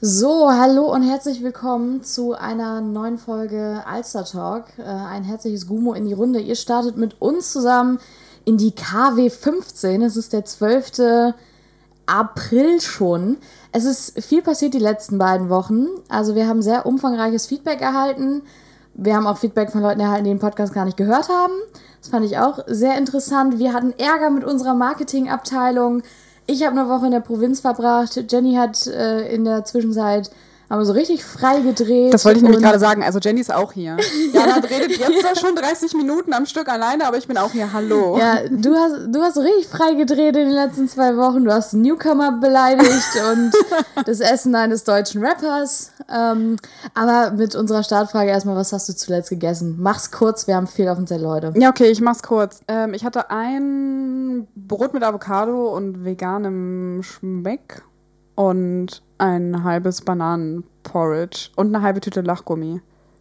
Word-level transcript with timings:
So, 0.00 0.48
hallo 0.52 0.94
und 0.94 1.02
herzlich 1.02 1.42
willkommen 1.42 2.04
zu 2.04 2.32
einer 2.32 2.80
neuen 2.80 3.18
Folge 3.18 3.82
Alster 3.84 4.24
Talk. 4.24 4.66
Äh, 4.78 4.82
ein 4.84 5.24
herzliches 5.24 5.66
Gumo 5.66 5.92
in 5.92 6.04
die 6.04 6.12
Runde. 6.12 6.38
Ihr 6.38 6.54
startet 6.54 6.96
mit 6.96 7.20
uns 7.20 7.50
zusammen 7.50 7.98
in 8.44 8.58
die 8.58 8.70
KW 8.70 9.28
15. 9.28 10.02
Es 10.02 10.16
ist 10.16 10.32
der 10.32 10.44
12. 10.44 11.34
April 12.06 12.80
schon. 12.80 13.38
Es 13.72 13.84
ist 13.84 14.22
viel 14.22 14.40
passiert 14.40 14.74
die 14.74 14.78
letzten 14.78 15.18
beiden 15.18 15.48
Wochen. 15.48 15.88
Also 16.08 16.36
wir 16.36 16.46
haben 16.46 16.62
sehr 16.62 16.86
umfangreiches 16.86 17.46
Feedback 17.46 17.80
erhalten. 17.80 18.42
Wir 18.94 19.16
haben 19.16 19.26
auch 19.26 19.38
Feedback 19.38 19.72
von 19.72 19.82
Leuten 19.82 19.98
erhalten, 19.98 20.26
die 20.26 20.30
den 20.30 20.38
Podcast 20.38 20.72
gar 20.72 20.84
nicht 20.84 20.96
gehört 20.96 21.28
haben. 21.28 21.54
Das 22.00 22.10
fand 22.10 22.24
ich 22.24 22.38
auch 22.38 22.60
sehr 22.68 22.96
interessant. 22.98 23.58
Wir 23.58 23.72
hatten 23.72 23.92
Ärger 23.98 24.30
mit 24.30 24.44
unserer 24.44 24.74
Marketingabteilung. 24.74 26.04
Ich 26.50 26.62
habe 26.64 26.80
eine 26.80 26.88
Woche 26.88 27.04
in 27.04 27.12
der 27.12 27.20
Provinz 27.20 27.60
verbracht. 27.60 28.24
Jenny 28.32 28.54
hat 28.54 28.86
äh, 28.86 29.28
in 29.28 29.44
der 29.44 29.66
Zwischenzeit 29.66 30.30
aber 30.70 30.84
so 30.84 30.92
richtig 30.92 31.24
frei 31.24 31.60
gedreht. 31.60 32.12
Das 32.12 32.24
wollte 32.24 32.38
ich 32.38 32.42
nämlich 32.42 32.62
gerade 32.62 32.78
sagen. 32.78 33.02
Also 33.02 33.18
Jenny 33.18 33.40
ist 33.40 33.52
auch 33.52 33.72
hier. 33.72 33.96
Jana 34.32 34.56
redet 34.56 34.98
jetzt 34.98 35.22
ja. 35.22 35.34
schon 35.34 35.54
30 35.54 35.94
Minuten 35.94 36.34
am 36.34 36.44
Stück 36.44 36.68
alleine, 36.68 37.06
aber 37.06 37.16
ich 37.16 37.26
bin 37.26 37.38
auch 37.38 37.52
hier. 37.52 37.72
Hallo. 37.72 38.18
Ja, 38.18 38.40
du 38.50 38.74
hast, 38.74 39.06
du 39.08 39.22
hast 39.22 39.34
so 39.34 39.40
richtig 39.40 39.66
frei 39.66 39.94
gedreht 39.94 40.36
in 40.36 40.48
den 40.48 40.50
letzten 40.50 40.86
zwei 40.86 41.16
Wochen. 41.16 41.44
Du 41.44 41.52
hast 41.52 41.72
Newcomer 41.72 42.32
beleidigt 42.32 43.08
und 43.32 43.52
das 44.04 44.20
Essen 44.20 44.54
eines 44.54 44.84
deutschen 44.84 45.24
Rappers. 45.24 45.92
Ähm, 46.10 46.56
aber 46.94 47.30
mit 47.30 47.54
unserer 47.54 47.82
Startfrage 47.82 48.30
erstmal, 48.30 48.56
was 48.56 48.72
hast 48.72 48.88
du 48.90 48.94
zuletzt 48.94 49.30
gegessen? 49.30 49.76
Mach's 49.78 50.10
kurz, 50.10 50.46
wir 50.46 50.56
haben 50.56 50.66
viel 50.66 50.88
auf 50.88 50.96
dem 50.96 51.06
Zettel 51.06 51.28
heute. 51.28 51.54
Ja, 51.56 51.70
okay, 51.70 51.86
ich 51.86 52.00
mach's 52.02 52.22
kurz. 52.22 52.60
Ähm, 52.68 52.92
ich 52.92 53.04
hatte 53.04 53.30
ein 53.30 54.46
Brot 54.54 54.92
mit 54.92 55.02
Avocado 55.02 55.74
und 55.74 56.04
veganem 56.04 57.02
Schmeck 57.02 57.82
und 58.34 59.02
ein 59.18 59.64
halbes 59.64 60.00
Bananenporridge 60.00 61.50
und 61.56 61.74
eine 61.74 61.84
halbe 61.84 62.00
Tüte 62.00 62.20
Lachgummi. 62.20 62.80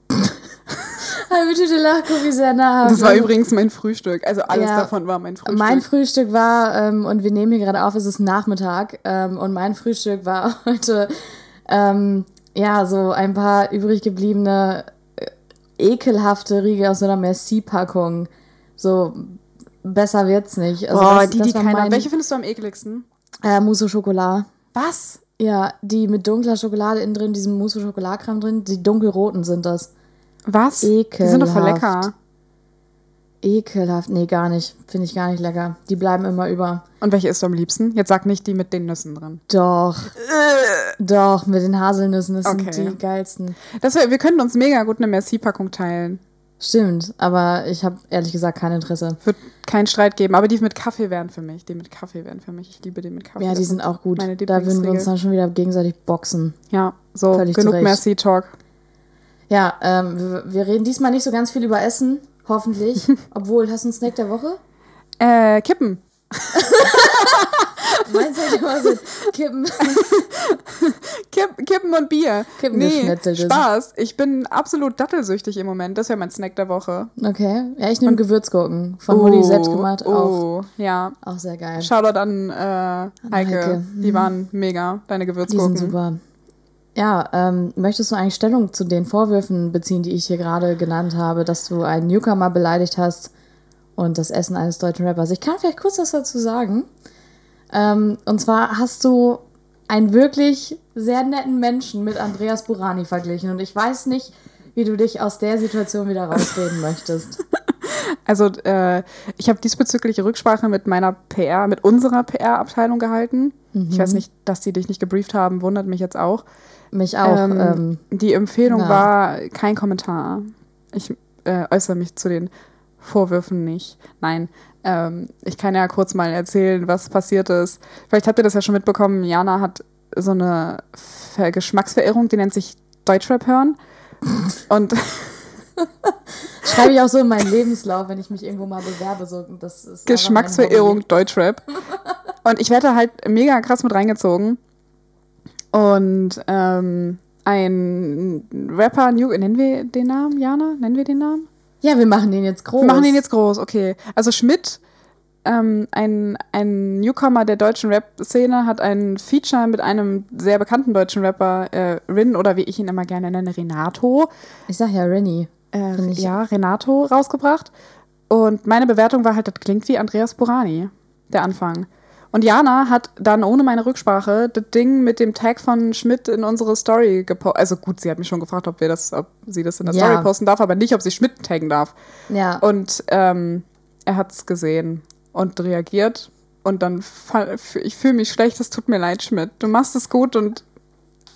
halbe 1.29 1.53
Tüte 1.53 1.77
Lachgummi, 1.77 2.31
sehr 2.31 2.53
nah. 2.53 2.87
Das 2.87 3.01
war 3.01 3.15
übrigens 3.15 3.51
mein 3.51 3.69
Frühstück. 3.69 4.25
Also 4.25 4.41
alles 4.43 4.69
ja, 4.69 4.77
davon 4.77 5.07
war 5.07 5.19
mein 5.19 5.35
Frühstück. 5.35 5.59
Mein 5.59 5.81
Frühstück 5.81 6.31
war, 6.31 6.75
ähm, 6.75 7.05
und 7.05 7.23
wir 7.23 7.31
nehmen 7.31 7.51
hier 7.51 7.65
gerade 7.65 7.83
auf, 7.83 7.95
es 7.95 8.05
ist 8.05 8.19
Nachmittag, 8.19 8.99
ähm, 9.03 9.37
und 9.37 9.53
mein 9.53 9.75
Frühstück 9.75 10.25
war 10.25 10.55
heute, 10.65 11.07
ähm, 11.67 12.25
ja, 12.55 12.85
so 12.85 13.11
ein 13.11 13.33
paar 13.33 13.71
übrig 13.71 14.01
gebliebene, 14.01 14.85
äh, 15.15 15.25
ekelhafte 15.77 16.63
Riegel 16.63 16.87
aus 16.87 16.99
so 16.99 17.05
einer 17.05 17.17
Merci-Packung. 17.17 18.27
So, 18.75 19.13
besser 19.83 20.27
wird's 20.27 20.57
nicht. 20.57 20.89
Also 20.89 21.01
Boah, 21.01 21.21
das, 21.21 21.29
die, 21.31 21.41
die 21.41 21.53
keiner. 21.53 21.91
Welche 21.91 22.09
findest 22.09 22.31
du 22.31 22.35
am 22.35 22.43
ekligsten? 22.43 23.05
Äh, 23.43 23.59
Mousse 23.59 23.89
Schokolade. 23.89 24.45
Was? 24.73 25.19
Ja, 25.39 25.73
die 25.81 26.07
mit 26.07 26.27
dunkler 26.27 26.57
Schokolade 26.57 27.01
innen 27.01 27.13
drin, 27.13 27.33
diesem 27.33 27.57
Mousse 27.57 27.79
Schokoladkram 27.79 28.41
drin, 28.41 28.63
die 28.63 28.81
dunkelroten 28.81 29.43
sind 29.43 29.65
das. 29.65 29.93
Was? 30.45 30.83
Ekelhaft. 30.83 31.19
Die 31.19 31.27
sind 31.27 31.39
doch 31.41 31.53
voll 31.53 31.63
lecker. 31.63 32.13
Ekelhaft. 33.43 34.09
Nee, 34.09 34.25
gar 34.25 34.49
nicht. 34.49 34.75
Finde 34.87 35.05
ich 35.05 35.13
gar 35.13 35.29
nicht 35.29 35.39
lecker. 35.39 35.75
Die 35.89 35.95
bleiben 35.95 36.25
immer 36.25 36.49
über. 36.49 36.83
Und 36.99 37.11
welche 37.11 37.29
isst 37.29 37.43
du 37.43 37.45
am 37.45 37.53
liebsten? 37.53 37.93
Jetzt 37.95 38.07
sag 38.07 38.25
nicht 38.25 38.47
die 38.47 38.55
mit 38.55 38.73
den 38.73 38.87
Nüssen 38.87 39.13
drin. 39.13 39.39
Doch. 39.49 39.95
Doch, 40.97 41.45
mit 41.45 41.61
den 41.61 41.79
Haselnüssen. 41.79 42.35
Das 42.35 42.47
okay. 42.47 42.71
sind 42.71 42.93
die 42.93 42.97
geilsten. 42.97 43.55
Das 43.81 43.93
wär, 43.93 44.09
wir 44.09 44.17
könnten 44.17 44.41
uns 44.41 44.55
mega 44.55 44.83
gut 44.83 44.97
eine 44.97 45.07
Merci-Packung 45.07 45.69
teilen. 45.69 46.19
Stimmt, 46.59 47.13
aber 47.19 47.65
ich 47.67 47.85
habe 47.85 47.97
ehrlich 48.09 48.31
gesagt 48.31 48.57
kein 48.57 48.71
Interesse. 48.71 49.15
Wird 49.25 49.37
keinen 49.67 49.85
Streit 49.85 50.17
geben, 50.17 50.33
aber 50.33 50.47
die 50.47 50.57
mit 50.57 50.73
Kaffee 50.73 51.11
wären 51.11 51.29
für 51.29 51.41
mich. 51.41 51.65
Die 51.65 51.75
mit 51.75 51.91
Kaffee 51.91 52.25
wären 52.25 52.39
für 52.39 52.51
mich. 52.51 52.69
Ich 52.71 52.83
liebe 52.83 53.01
die 53.01 53.11
mit 53.11 53.25
Kaffee. 53.25 53.45
Ja, 53.45 53.53
die 53.53 53.63
sind 53.63 53.81
auch 53.81 54.01
gut. 54.01 54.19
Da 54.19 54.65
würden 54.65 54.83
wir 54.83 54.89
uns 54.89 55.05
dann 55.05 55.19
schon 55.19 55.31
wieder 55.31 55.47
gegenseitig 55.49 55.95
boxen. 56.05 56.55
Ja, 56.71 56.93
so 57.13 57.35
Völlig 57.35 57.55
genug 57.55 57.75
Merci-Talk. 57.81 58.45
Ja, 59.49 59.75
ähm, 59.81 60.19
wir, 60.19 60.43
wir, 60.47 60.67
reden 60.67 60.83
diesmal 60.83 61.11
nicht 61.11 61.23
so 61.23 61.31
ganz 61.31 61.51
viel 61.51 61.63
über 61.63 61.81
Essen, 61.81 62.19
hoffentlich. 62.47 63.07
Obwohl, 63.33 63.69
hast 63.69 63.83
du 63.83 63.89
einen 63.89 63.93
Snack 63.93 64.15
der 64.15 64.29
Woche? 64.29 64.57
Äh, 65.19 65.61
Kippen. 65.61 66.01
Meinst 68.13 68.39
du 68.39 68.55
immer 68.57 68.81
so 68.81 68.89
Kippen? 69.31 69.65
Kipp, 71.31 71.65
Kippen 71.65 71.93
und 71.93 72.09
Bier. 72.09 72.45
Kippen 72.59 72.79
nee, 72.79 73.15
Spaß. 73.17 73.93
Ich 73.97 74.17
bin 74.17 74.45
absolut 74.47 74.99
dattelsüchtig 74.99 75.57
im 75.57 75.65
Moment. 75.65 75.97
Das 75.97 76.09
wäre 76.09 76.17
mein 76.17 76.31
Snack 76.31 76.55
der 76.55 76.69
Woche. 76.69 77.07
Okay. 77.23 77.63
Ja, 77.77 77.89
ich 77.89 78.01
nehme 78.01 78.15
Gewürzgurken. 78.15 78.97
Von 78.99 79.19
oh, 79.19 79.43
selbst 79.43 79.71
gemacht. 79.71 80.03
Oh, 80.05 80.11
auch, 80.11 80.65
ja. 80.77 81.11
Auch 81.23 81.37
sehr 81.37 81.57
geil. 81.57 81.81
Shoutout 81.81 82.17
an, 82.17 82.49
äh, 82.49 82.53
an 82.53 83.11
Heike. 83.31 83.49
Heike. 83.49 83.83
Die 83.95 84.11
mhm. 84.11 84.15
waren 84.15 84.49
mega, 84.51 84.99
deine 85.07 85.25
Gewürzgurken. 85.25 85.73
Die 85.73 85.79
sind 85.79 85.89
super. 85.89 86.13
Ja, 86.97 87.29
ähm, 87.31 87.73
möchtest 87.75 88.11
du 88.11 88.15
eigentlich 88.15 88.33
Stellung 88.33 88.73
zu 88.73 88.83
den 88.83 89.05
Vorwürfen 89.05 89.71
beziehen, 89.71 90.01
die 90.01 90.13
ich 90.13 90.25
hier 90.25 90.37
gerade 90.37 90.75
genannt 90.75 91.15
habe, 91.15 91.45
dass 91.45 91.67
du 91.67 91.83
einen 91.83 92.07
Newcomer 92.07 92.49
beleidigt 92.49 92.97
hast 92.97 93.29
und 93.95 94.17
das 94.17 94.31
Essen 94.31 94.57
eines 94.57 94.79
deutschen 94.79 95.05
Rappers? 95.05 95.29
Ich 95.29 95.39
kann 95.39 95.59
vielleicht 95.59 95.79
kurz 95.79 95.99
was 95.99 96.09
dazu 96.09 96.39
sagen. 96.39 96.85
Ähm, 97.71 98.17
und 98.25 98.39
zwar 98.39 98.77
hast 98.77 99.03
du 99.03 99.39
einen 99.87 100.13
wirklich 100.13 100.77
sehr 100.95 101.23
netten 101.23 101.59
Menschen 101.59 102.03
mit 102.03 102.17
Andreas 102.17 102.65
Burani 102.65 103.05
verglichen. 103.05 103.51
Und 103.51 103.59
ich 103.59 103.75
weiß 103.75 104.07
nicht, 104.07 104.33
wie 104.75 104.83
du 104.83 104.97
dich 104.97 105.21
aus 105.21 105.39
der 105.39 105.57
Situation 105.57 106.09
wieder 106.09 106.25
rausreden 106.25 106.81
möchtest. 106.81 107.43
Also 108.25 108.47
äh, 108.63 109.03
ich 109.37 109.47
habe 109.47 109.59
diesbezügliche 109.61 110.25
Rücksprache 110.25 110.67
mit 110.67 110.85
meiner 110.85 111.13
PR, 111.13 111.67
mit 111.67 111.83
unserer 111.83 112.23
PR-Abteilung 112.23 112.99
gehalten. 112.99 113.53
Mhm. 113.71 113.87
Ich 113.89 113.99
weiß 113.99 114.13
nicht, 114.13 114.31
dass 114.43 114.59
die 114.59 114.73
dich 114.73 114.89
nicht 114.89 114.99
gebrieft 114.99 115.33
haben, 115.33 115.61
wundert 115.61 115.87
mich 115.87 116.01
jetzt 116.01 116.17
auch. 116.17 116.43
Mich 116.91 117.17
auch. 117.17 117.37
Ähm, 117.37 117.59
ähm, 117.59 117.99
die 118.11 118.33
Empfehlung 118.33 118.81
ja. 118.81 118.89
war 118.89 119.39
kein 119.49 119.75
Kommentar. 119.75 120.41
Ich 120.93 121.13
äh, 121.45 121.65
äußere 121.71 121.95
mich 121.95 122.15
zu 122.15 122.27
den 122.27 122.49
Vorwürfen 122.99 123.63
nicht. 123.63 123.97
Nein, 124.19 124.49
ähm, 124.87 125.27
ich 125.43 125.57
kann 125.57 125.75
ja 125.75 125.87
kurz 125.87 126.13
mal 126.13 126.31
erzählen, 126.31 126.87
was 126.87 127.09
passiert 127.09 127.49
ist. 127.49 127.79
Vielleicht 128.07 128.25
habt 128.27 128.39
ihr 128.39 128.43
das 128.43 128.53
ja 128.53 128.61
schon 128.61 128.73
mitbekommen. 128.73 129.23
Jana 129.25 129.59
hat 129.59 129.83
so 130.15 130.31
eine 130.31 130.77
Ver 130.95 131.51
Geschmacksverirrung, 131.51 132.29
die 132.29 132.37
nennt 132.37 132.53
sich 132.53 132.75
Deutschrap 133.05 133.45
hören. 133.45 133.77
Und 134.69 134.93
Schreibe 136.63 136.93
ich 136.93 137.01
auch 137.01 137.07
so 137.07 137.19
in 137.19 137.27
meinen 137.27 137.49
Lebenslauf, 137.49 138.09
wenn 138.09 138.19
ich 138.19 138.29
mich 138.29 138.43
irgendwo 138.43 138.65
mal 138.65 138.81
bewerbe. 138.81 139.25
So, 139.25 139.45
das 139.59 139.85
ist 139.85 140.05
Geschmacksverirrung 140.05 141.07
Deutschrap. 141.07 141.61
Und 142.43 142.59
ich 142.59 142.69
werde 142.69 142.95
halt 142.95 143.11
mega 143.27 143.59
krass 143.61 143.83
mit 143.83 143.93
reingezogen. 143.93 144.57
Und 145.71 146.41
ähm, 146.47 147.19
ein 147.43 148.47
Rapper, 148.69 149.11
nennen 149.11 149.57
wir 149.57 149.83
den 149.83 150.07
Namen, 150.07 150.39
Jana? 150.39 150.75
Nennen 150.79 150.95
wir 150.95 151.03
den 151.03 151.19
Namen? 151.19 151.47
Ja, 151.81 151.97
wir 151.97 152.05
machen 152.05 152.31
den 152.31 152.43
jetzt 152.43 152.65
groß. 152.65 152.81
Wir 152.81 152.87
machen 152.87 153.03
den 153.03 153.15
jetzt 153.15 153.29
groß, 153.29 153.59
okay. 153.59 153.95
Also 154.15 154.31
Schmidt, 154.31 154.79
ähm, 155.45 155.87
ein, 155.91 156.37
ein 156.51 156.99
Newcomer 156.99 157.45
der 157.45 157.55
deutschen 157.55 157.91
Rap-Szene, 157.91 158.65
hat 158.65 158.81
ein 158.81 159.17
Feature 159.17 159.67
mit 159.67 159.79
einem 159.79 160.25
sehr 160.35 160.59
bekannten 160.59 160.93
deutschen 160.93 161.23
Rapper, 161.23 161.71
äh, 161.71 161.99
Rin, 162.09 162.35
oder 162.35 162.55
wie 162.57 162.63
ich 162.63 162.79
ihn 162.79 162.87
immer 162.87 163.05
gerne 163.05 163.31
nenne, 163.31 163.55
Renato. 163.55 164.29
Ich 164.67 164.77
sag 164.77 164.91
ja 164.91 165.03
Renny. 165.03 165.47
Äh, 165.71 166.11
ja, 166.13 166.43
Renato 166.43 167.05
rausgebracht. 167.05 167.71
Und 168.27 168.67
meine 168.67 168.87
Bewertung 168.87 169.23
war 169.23 169.35
halt, 169.35 169.47
das 169.47 169.55
klingt 169.55 169.87
wie 169.87 169.97
Andreas 169.97 170.33
Burani, 170.33 170.89
der 171.29 171.43
Anfang. 171.43 171.87
Und 172.37 172.43
Jana 172.43 172.91
hat 172.91 173.09
dann 173.15 173.43
ohne 173.43 173.63
meine 173.63 173.83
Rücksprache 173.83 174.47
das 174.47 174.65
Ding 174.71 175.03
mit 175.03 175.19
dem 175.19 175.33
Tag 175.33 175.59
von 175.59 175.95
Schmidt 175.95 176.27
in 176.27 176.43
unsere 176.43 176.75
Story 176.75 177.23
gepostet. 177.23 177.59
Also 177.59 177.77
gut, 177.77 177.99
sie 177.99 178.11
hat 178.11 178.19
mich 178.19 178.27
schon 178.27 178.39
gefragt, 178.39 178.67
ob 178.67 178.79
wir 178.79 178.87
das, 178.87 179.11
ob 179.11 179.25
sie 179.47 179.63
das 179.63 179.79
in 179.79 179.87
der 179.87 179.95
ja. 179.95 180.05
Story 180.05 180.21
posten 180.21 180.45
darf, 180.45 180.61
aber 180.61 180.75
nicht, 180.75 180.93
ob 180.93 181.01
sie 181.01 181.09
Schmidt 181.09 181.41
taggen 181.41 181.67
darf. 181.67 181.95
Ja. 182.29 182.59
Und 182.59 183.03
ähm, 183.07 183.63
er 184.05 184.17
hat 184.17 184.33
es 184.33 184.45
gesehen 184.45 185.01
und 185.33 185.59
reagiert. 185.59 186.29
Und 186.61 186.83
dann, 186.83 187.03
ich 187.81 187.97
fühle 187.97 188.13
mich 188.13 188.29
schlecht, 188.29 188.59
es 188.59 188.69
tut 188.69 188.87
mir 188.87 188.99
leid, 188.99 189.23
Schmidt. 189.23 189.49
Du 189.57 189.67
machst 189.67 189.95
es 189.95 190.07
gut 190.07 190.35
und 190.35 190.63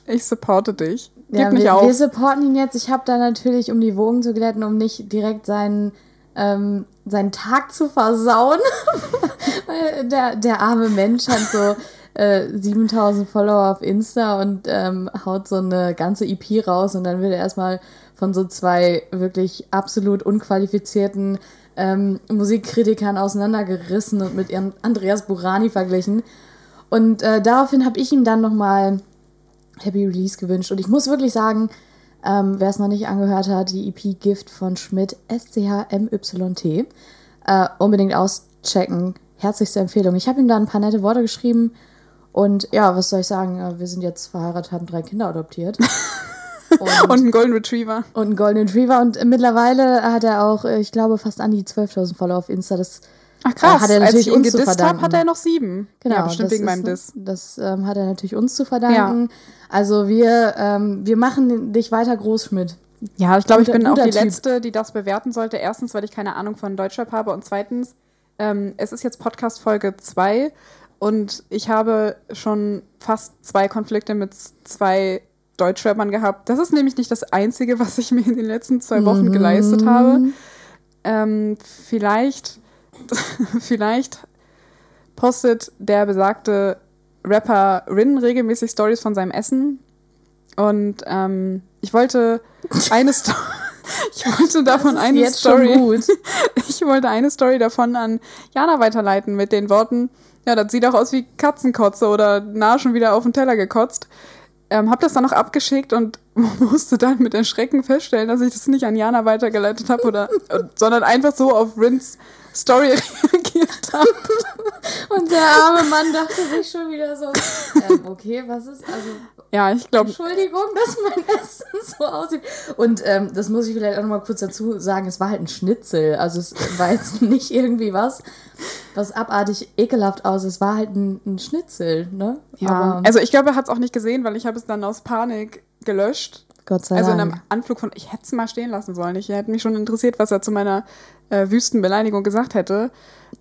ich 0.05 0.23
supporte 0.23 0.75
dich. 0.75 1.11
Gib 1.29 1.39
ja, 1.39 1.49
mich 1.49 1.63
wir, 1.63 1.77
auf. 1.77 1.87
Wir 1.87 1.95
supporten 1.95 2.45
ihn 2.45 2.55
jetzt. 2.55 2.75
Ich 2.75 2.91
habe 2.91 3.01
da 3.07 3.17
natürlich, 3.17 3.71
um 3.71 3.81
die 3.81 3.95
Wogen 3.95 4.21
zu 4.21 4.35
glätten, 4.35 4.63
um 4.63 4.77
nicht 4.77 5.11
direkt 5.11 5.47
seinen 5.47 5.93
ähm, 6.35 6.85
seinen 7.05 7.31
Tag 7.31 7.73
zu 7.73 7.89
versauen. 7.89 8.59
der, 10.03 10.35
der 10.35 10.61
arme 10.61 10.89
Mensch 10.89 11.27
hat 11.27 11.39
so 11.51 11.75
äh, 12.13 12.47
7000 12.53 13.27
Follower 13.27 13.71
auf 13.71 13.81
Insta 13.81 14.41
und 14.41 14.67
ähm, 14.67 15.09
haut 15.25 15.47
so 15.47 15.57
eine 15.57 15.93
ganze 15.95 16.25
EP 16.25 16.67
raus 16.67 16.95
und 16.95 17.03
dann 17.03 17.21
wird 17.21 17.33
er 17.33 17.39
erstmal 17.39 17.79
von 18.15 18.33
so 18.33 18.43
zwei 18.43 19.03
wirklich 19.11 19.67
absolut 19.71 20.23
unqualifizierten 20.23 21.39
ähm, 21.75 22.19
Musikkritikern 22.29 23.17
auseinandergerissen 23.17 24.21
und 24.21 24.35
mit 24.35 24.49
ihrem 24.49 24.73
Andreas 24.81 25.25
Burani 25.25 25.69
verglichen. 25.69 26.23
Und 26.89 27.23
äh, 27.23 27.41
daraufhin 27.41 27.85
habe 27.85 27.99
ich 27.99 28.11
ihm 28.11 28.23
dann 28.23 28.41
nochmal 28.41 28.99
Happy 29.79 30.05
Release 30.05 30.37
gewünscht. 30.37 30.71
Und 30.71 30.79
ich 30.79 30.87
muss 30.87 31.07
wirklich 31.07 31.31
sagen, 31.31 31.69
ähm, 32.25 32.55
Wer 32.59 32.69
es 32.69 32.79
noch 32.79 32.87
nicht 32.87 33.07
angehört 33.07 33.47
hat, 33.47 33.71
die 33.71 33.87
EP 33.89 34.19
Gift 34.19 34.49
von 34.49 34.77
Schmidt, 34.77 35.15
S-C-H-M-Y-T. 35.27 36.85
Äh, 37.45 37.67
unbedingt 37.79 38.13
auschecken. 38.15 39.15
Herzlichste 39.37 39.79
Empfehlung. 39.79 40.15
Ich 40.15 40.27
habe 40.27 40.39
ihm 40.39 40.47
da 40.47 40.55
ein 40.55 40.67
paar 40.67 40.81
nette 40.81 41.01
Worte 41.01 41.21
geschrieben 41.21 41.73
Und 42.31 42.67
ja, 42.71 42.95
was 42.95 43.09
soll 43.09 43.21
ich 43.21 43.27
sagen? 43.27 43.57
Ja, 43.57 43.79
Wir 43.79 43.87
sind 43.87 44.01
jetzt 44.03 44.27
verheiratet, 44.27 44.71
haben 44.71 44.85
drei 44.85 45.01
Kinder 45.01 45.27
adoptiert. 45.27 45.77
Und 46.79 47.11
einen 47.11 47.31
Golden 47.31 47.51
Retriever. 47.51 48.05
und 48.13 48.27
einen 48.27 48.35
Golden 48.37 48.59
Retriever. 48.59 49.01
Und 49.01 49.21
mittlerweile 49.25 50.03
hat 50.03 50.23
er 50.23 50.45
auch, 50.45 50.63
äh, 50.63 50.79
ich 50.79 50.93
glaube, 50.93 51.17
fast 51.17 51.41
an 51.41 51.51
die 51.51 51.63
12.000 51.63 52.15
Follower 52.15 52.37
auf 52.37 52.47
Insta. 52.47 52.77
Das 52.77 53.01
Ach 53.43 53.55
krass, 53.55 53.81
hat 53.81 53.89
er 53.89 53.95
als 53.97 54.05
natürlich 54.05 54.27
ich 54.27 54.33
ihn 54.33 54.39
uns 54.39 54.51
gedisst 54.51 54.81
habe, 54.83 55.01
hat 55.01 55.13
er 55.13 55.23
noch 55.23 55.35
sieben. 55.35 55.87
Genau, 55.99 56.15
ja, 56.15 56.21
bestimmt 56.23 56.51
wegen 56.51 56.63
ist- 56.63 56.65
meinem 56.69 56.83
Diss. 56.83 57.11
Das 57.15 57.57
ähm, 57.57 57.87
hat 57.87 57.97
er 57.97 58.05
natürlich 58.05 58.35
uns 58.35 58.55
zu 58.55 58.65
verdanken. 58.65 59.29
Also 59.69 60.07
wir, 60.07 60.53
ähm, 60.57 61.05
wir 61.05 61.17
machen 61.17 61.73
dich 61.73 61.91
weiter 61.91 62.15
groß, 62.15 62.45
Schmidt. 62.45 62.75
Ja, 63.17 63.37
ich 63.39 63.45
glaube, 63.45 63.63
ich 63.63 63.71
bin 63.71 63.87
auch 63.87 63.95
die 63.95 64.11
Typ. 64.11 64.21
Letzte, 64.23 64.61
die 64.61 64.71
das 64.71 64.91
bewerten 64.91 65.31
sollte. 65.31 65.57
Erstens, 65.57 65.93
weil 65.95 66.03
ich 66.03 66.11
keine 66.11 66.35
Ahnung 66.35 66.55
von 66.55 66.77
Deutschrap 66.77 67.11
habe 67.11 67.31
und 67.31 67.43
zweitens, 67.43 67.95
ähm, 68.37 68.73
es 68.77 68.91
ist 68.91 69.03
jetzt 69.03 69.17
Podcast 69.19 69.59
Folge 69.59 69.95
2 69.97 70.51
und 70.99 71.43
ich 71.49 71.67
habe 71.69 72.17
schon 72.31 72.83
fast 72.99 73.43
zwei 73.43 73.67
Konflikte 73.67 74.13
mit 74.13 74.35
zwei 74.65 75.23
Deutschrappern 75.57 76.11
gehabt. 76.11 76.47
Das 76.47 76.59
ist 76.59 76.73
nämlich 76.73 76.95
nicht 76.97 77.09
das 77.09 77.23
Einzige, 77.23 77.79
was 77.79 77.97
ich 77.97 78.11
mir 78.11 78.21
in 78.25 78.35
den 78.35 78.45
letzten 78.45 78.81
zwei 78.81 79.03
Wochen 79.03 79.25
Mhm. 79.29 79.31
geleistet 79.31 79.83
habe. 79.85 80.19
Ähm, 81.03 81.57
vielleicht, 81.63 82.59
vielleicht 83.59 84.19
postet 85.15 85.71
der 85.77 86.05
besagte 86.05 86.77
Rapper 87.23 87.83
Rin 87.87 88.17
regelmäßig 88.17 88.71
Stories 88.71 89.01
von 89.01 89.13
seinem 89.15 89.31
Essen. 89.31 89.79
Und 90.57 91.03
ähm, 91.05 91.61
ich 91.81 91.93
wollte 91.93 92.41
eine 92.89 93.13
Story. 93.13 93.37
Ich 94.15 94.25
wollte 94.25 94.63
davon 94.63 94.95
eine 94.97 95.29
Story. 95.31 95.73
Ich 96.69 96.81
wollte 96.81 97.09
eine 97.09 97.29
Story 97.29 97.57
davon 97.59 97.95
an 97.95 98.19
Jana 98.53 98.79
weiterleiten 98.79 99.35
mit 99.35 99.51
den 99.51 99.69
Worten, 99.69 100.09
ja, 100.45 100.55
das 100.55 100.71
sieht 100.71 100.85
auch 100.85 100.93
aus 100.93 101.11
wie 101.11 101.25
Katzenkotze 101.37 102.07
oder 102.07 102.39
nah 102.39 102.79
schon 102.79 102.93
wieder 102.93 103.13
auf 103.13 103.23
den 103.23 103.33
Teller 103.33 103.55
gekotzt. 103.55 104.07
Ähm, 104.71 104.89
hab 104.89 105.01
das 105.01 105.11
dann 105.11 105.23
noch 105.23 105.33
abgeschickt 105.33 105.91
und 105.91 106.17
musste 106.33 106.97
dann 106.97 107.19
mit 107.19 107.33
Erschrecken 107.33 107.83
feststellen, 107.83 108.29
dass 108.29 108.39
ich 108.39 108.53
das 108.53 108.67
nicht 108.67 108.85
an 108.85 108.95
Jana 108.95 109.25
weitergeleitet 109.25 109.89
habe 109.89 110.03
oder, 110.03 110.29
sondern 110.75 111.03
einfach 111.03 111.35
so 111.35 111.53
auf 111.53 111.77
Rins 111.77 112.17
Story 112.55 112.87
reagiert 113.33 113.91
habe. 113.91 114.07
Der 115.31 115.41
arme 115.41 115.89
Mann 115.89 116.13
dachte 116.13 116.45
sich 116.47 116.69
schon 116.69 116.91
wieder 116.91 117.15
so, 117.15 117.25
ähm, 117.89 118.05
okay, 118.05 118.43
was 118.47 118.67
ist, 118.67 118.83
also 118.85 119.09
Ja, 119.51 119.71
ich 119.71 119.89
glaube, 119.89 120.09
Entschuldigung, 120.09 120.63
dass 120.75 120.97
mein 121.03 121.37
Essen 121.39 121.65
so 121.97 122.05
aussieht. 122.05 122.41
Und 122.77 123.01
ähm, 123.05 123.31
das 123.33 123.49
muss 123.49 123.67
ich 123.67 123.73
vielleicht 123.73 123.97
auch 123.97 124.03
noch 124.03 124.09
mal 124.09 124.19
kurz 124.19 124.41
dazu 124.41 124.79
sagen, 124.79 125.07
es 125.07 125.19
war 125.19 125.29
halt 125.29 125.41
ein 125.41 125.47
Schnitzel. 125.47 126.15
Also 126.15 126.39
es 126.39 126.53
war 126.77 126.91
jetzt 126.91 127.21
nicht 127.21 127.51
irgendwie 127.51 127.93
was, 127.93 128.21
was 128.95 129.11
abartig 129.11 129.69
ekelhaft 129.77 130.25
aussah. 130.25 130.47
Es 130.47 130.61
war 130.61 130.75
halt 130.75 130.95
ein, 130.95 131.21
ein 131.25 131.39
Schnitzel, 131.39 132.07
ne? 132.11 132.39
ja. 132.57 132.69
Aber 132.69 133.01
Also 133.05 133.19
ich 133.19 133.31
glaube, 133.31 133.49
er 133.49 133.55
hat 133.55 133.65
es 133.65 133.69
auch 133.69 133.79
nicht 133.79 133.93
gesehen, 133.93 134.23
weil 134.23 134.35
ich 134.35 134.45
habe 134.45 134.57
es 134.57 134.65
dann 134.65 134.83
aus 134.83 135.01
Panik 135.01 135.63
gelöscht. 135.83 136.45
Gott 136.65 136.85
sei 136.85 136.97
Also 136.97 137.11
in 137.11 137.17
Dank. 137.17 137.31
einem 137.33 137.41
Anflug 137.49 137.79
von, 137.79 137.91
ich 137.95 138.11
hätte 138.13 138.23
es 138.23 138.31
mal 138.31 138.47
stehen 138.47 138.69
lassen 138.69 138.95
sollen. 138.95 139.15
Ich 139.15 139.29
hätte 139.29 139.49
mich 139.51 139.61
schon 139.61 139.75
interessiert, 139.75 140.19
was 140.19 140.31
er 140.31 140.41
zu 140.41 140.51
meiner 140.51 140.85
äh, 141.29 141.49
Wüstenbeleidigung 141.49 142.23
gesagt 142.23 142.53
hätte. 142.53 142.91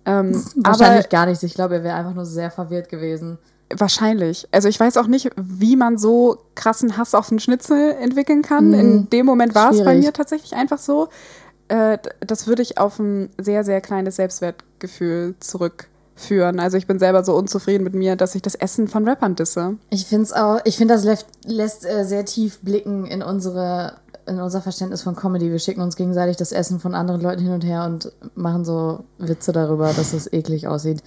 Ähm, 0.05 0.33
Wahrscheinlich 0.55 1.05
aber 1.05 1.09
gar 1.09 1.25
nichts. 1.27 1.43
Ich 1.43 1.53
glaube, 1.53 1.75
er 1.75 1.83
wäre 1.83 1.95
einfach 1.95 2.13
nur 2.13 2.25
sehr 2.25 2.49
verwirrt 2.51 2.89
gewesen. 2.89 3.37
wahrscheinlich. 3.73 4.47
Also 4.51 4.67
ich 4.69 4.79
weiß 4.79 4.97
auch 4.97 5.07
nicht, 5.07 5.29
wie 5.37 5.75
man 5.75 5.97
so 5.97 6.37
krassen 6.55 6.97
Hass 6.97 7.13
auf 7.15 7.29
einen 7.29 7.39
Schnitzel 7.39 7.91
entwickeln 7.99 8.41
kann. 8.41 8.69
Mhm. 8.69 8.73
In 8.73 9.09
dem 9.09 9.25
Moment 9.25 9.55
war 9.55 9.71
es 9.71 9.83
bei 9.83 9.95
mir 9.95 10.13
tatsächlich 10.13 10.55
einfach 10.55 10.79
so. 10.79 11.09
Äh, 11.67 11.97
das 12.21 12.47
würde 12.47 12.61
ich 12.63 12.77
auf 12.79 12.99
ein 12.99 13.29
sehr, 13.39 13.63
sehr 13.63 13.81
kleines 13.81 14.15
Selbstwertgefühl 14.17 15.35
zurückführen. 16.21 16.59
Also 16.59 16.77
ich 16.77 16.87
bin 16.87 16.99
selber 16.99 17.23
so 17.23 17.35
unzufrieden 17.35 17.83
mit 17.83 17.93
mir, 17.93 18.15
dass 18.15 18.35
ich 18.35 18.41
das 18.41 18.55
Essen 18.55 18.87
von 18.87 19.07
Rappern 19.07 19.35
disse. 19.35 19.77
Ich 19.89 20.05
finde 20.05 20.29
auch, 20.35 20.59
ich 20.65 20.77
finde, 20.77 20.93
das 20.93 21.03
lässt, 21.03 21.27
lässt 21.45 21.85
äh, 21.85 22.05
sehr 22.05 22.25
tief 22.25 22.59
blicken 22.61 23.05
in 23.05 23.21
unsere, 23.21 23.95
in 24.27 24.39
unser 24.39 24.61
Verständnis 24.61 25.01
von 25.01 25.15
Comedy. 25.15 25.51
Wir 25.51 25.59
schicken 25.59 25.81
uns 25.81 25.95
gegenseitig 25.95 26.37
das 26.37 26.51
Essen 26.51 26.79
von 26.79 26.95
anderen 26.95 27.21
Leuten 27.21 27.41
hin 27.41 27.53
und 27.53 27.65
her 27.65 27.85
und 27.85 28.11
machen 28.35 28.65
so 28.65 29.03
Witze 29.17 29.51
darüber, 29.51 29.91
dass 29.93 30.13
es 30.13 30.31
eklig 30.31 30.67
aussieht. 30.67 31.03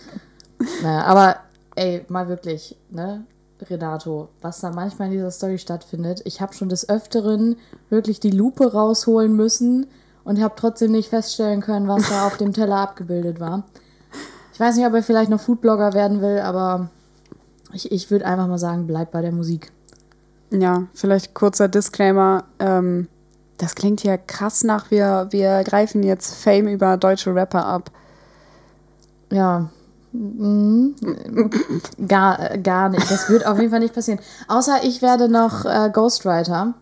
Naja, 0.83 1.05
aber 1.05 1.37
ey, 1.77 2.05
mal 2.09 2.29
wirklich, 2.29 2.77
ne? 2.91 3.25
Renato, 3.71 4.29
was 4.43 4.61
da 4.61 4.71
manchmal 4.71 5.09
in 5.09 5.15
dieser 5.15 5.31
Story 5.31 5.57
stattfindet. 5.57 6.21
Ich 6.25 6.43
habe 6.43 6.53
schon 6.53 6.69
des 6.69 6.87
Öfteren 6.87 7.57
wirklich 7.89 8.21
die 8.21 8.33
Lupe 8.33 8.73
rausholen 8.73 9.35
müssen 9.35 9.87
und 10.25 10.43
habe 10.43 10.55
trotzdem 10.55 10.93
nicht 10.93 11.09
feststellen 11.09 11.63
können, 11.63 11.89
was 11.89 12.11
da 12.11 12.27
auf 12.27 12.37
dem 12.37 12.53
Teller 12.53 12.77
abgebildet 12.77 13.41
war. 13.41 13.65
Ich 14.55 14.61
weiß 14.61 14.77
nicht, 14.77 14.87
ob 14.87 14.95
er 14.95 15.03
vielleicht 15.03 15.31
noch 15.31 15.41
Foodblogger 15.41 15.95
werden 15.95 16.23
will, 16.23 16.39
aber 16.39 16.89
ich, 17.73 17.91
ich 17.91 18.11
würde 18.13 18.25
einfach 18.25 18.47
mal 18.47 18.57
sagen, 18.57 18.87
bleib 18.87 19.11
bei 19.11 19.21
der 19.21 19.33
Musik. 19.33 19.73
Ja, 20.53 20.85
vielleicht 20.95 21.35
kurzer 21.35 21.67
Disclaimer. 21.67 22.45
Ähm, 22.61 23.09
das 23.59 23.75
klingt 23.75 24.05
ja 24.05 24.17
krass 24.17 24.63
nach, 24.63 24.93
wir, 24.93 25.27
wir 25.31 25.65
greifen 25.65 26.05
jetzt 26.05 26.37
Fame 26.37 26.69
über 26.69 26.97
deutsche 26.97 27.35
Rapper 27.35 27.67
ab. 27.67 27.91
Ja. 29.33 29.71
Mhm. 30.13 30.95
Gar, 32.07 32.59
gar 32.59 32.91
nicht. 32.91 33.11
Das 33.11 33.29
wird 33.29 33.45
auf 33.45 33.59
jeden 33.59 33.73
Fall 33.73 33.81
nicht 33.81 33.95
passieren. 33.95 34.21
Außer 34.47 34.85
ich 34.85 35.03
werde 35.03 35.29
noch 35.29 35.65
äh, 35.65 35.91
Ghostwriter 35.93 36.75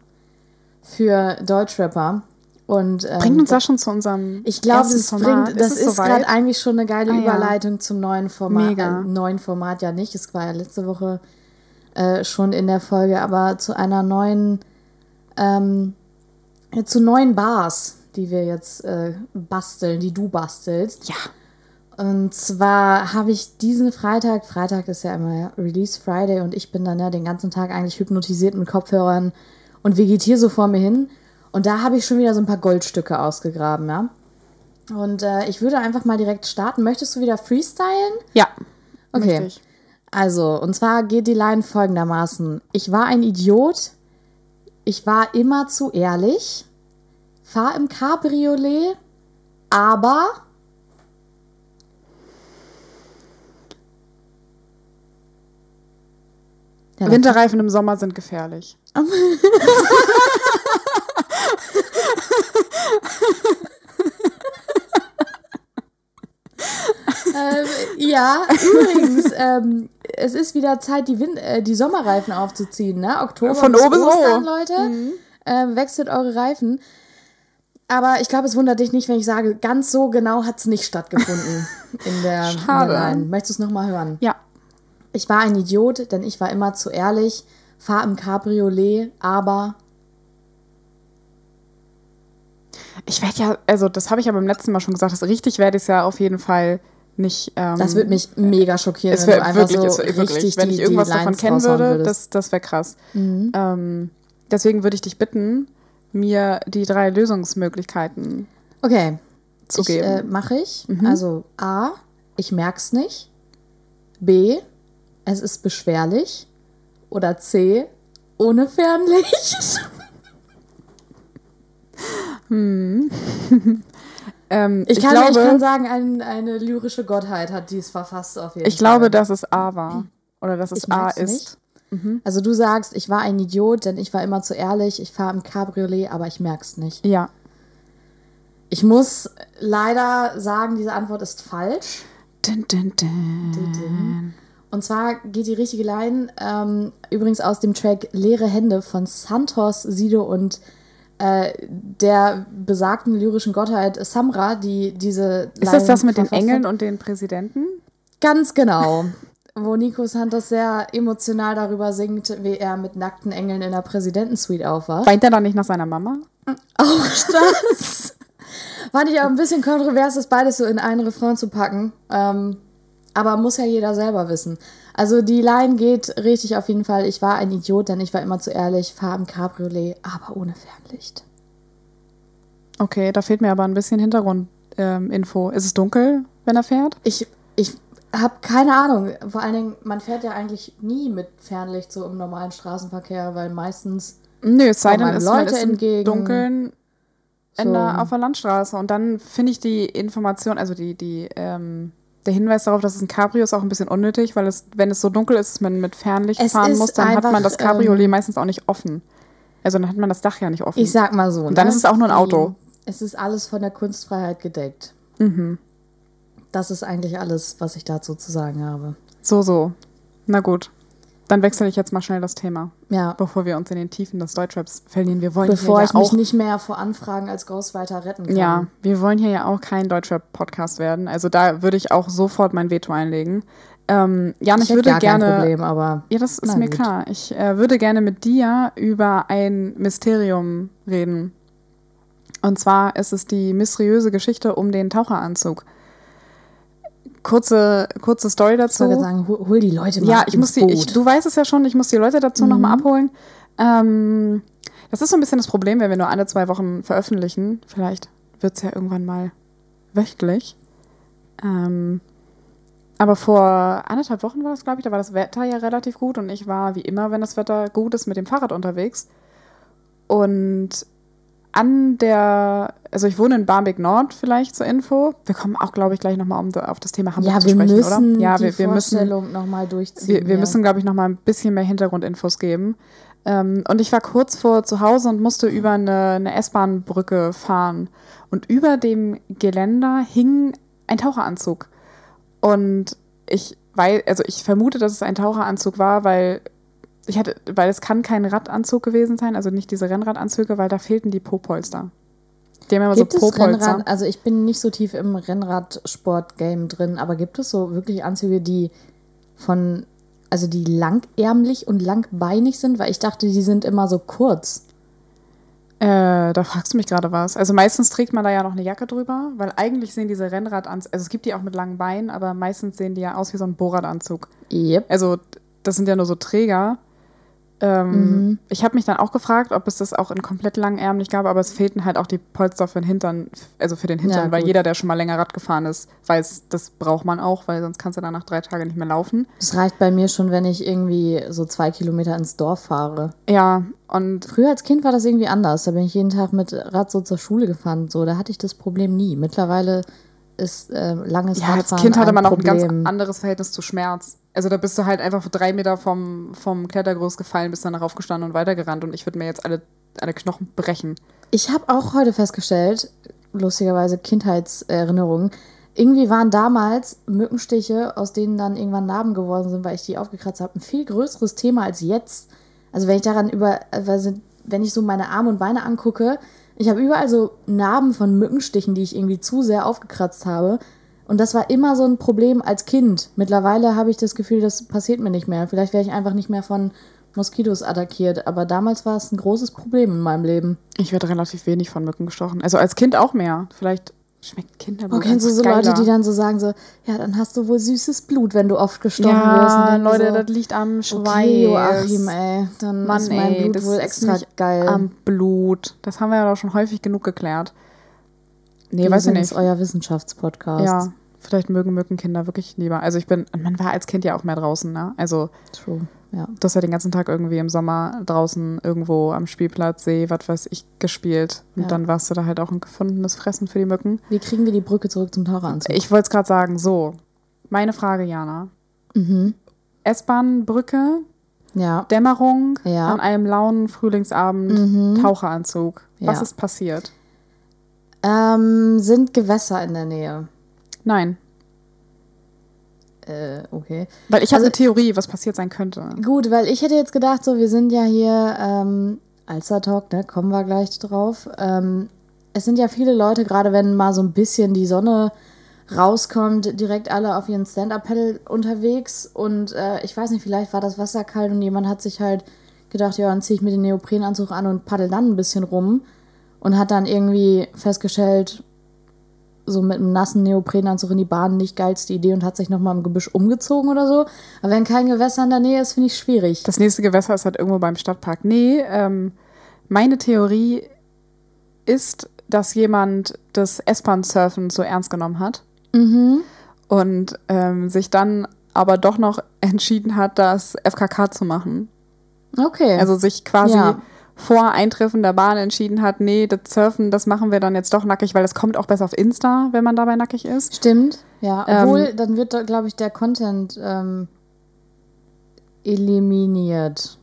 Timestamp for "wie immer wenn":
266.74-267.20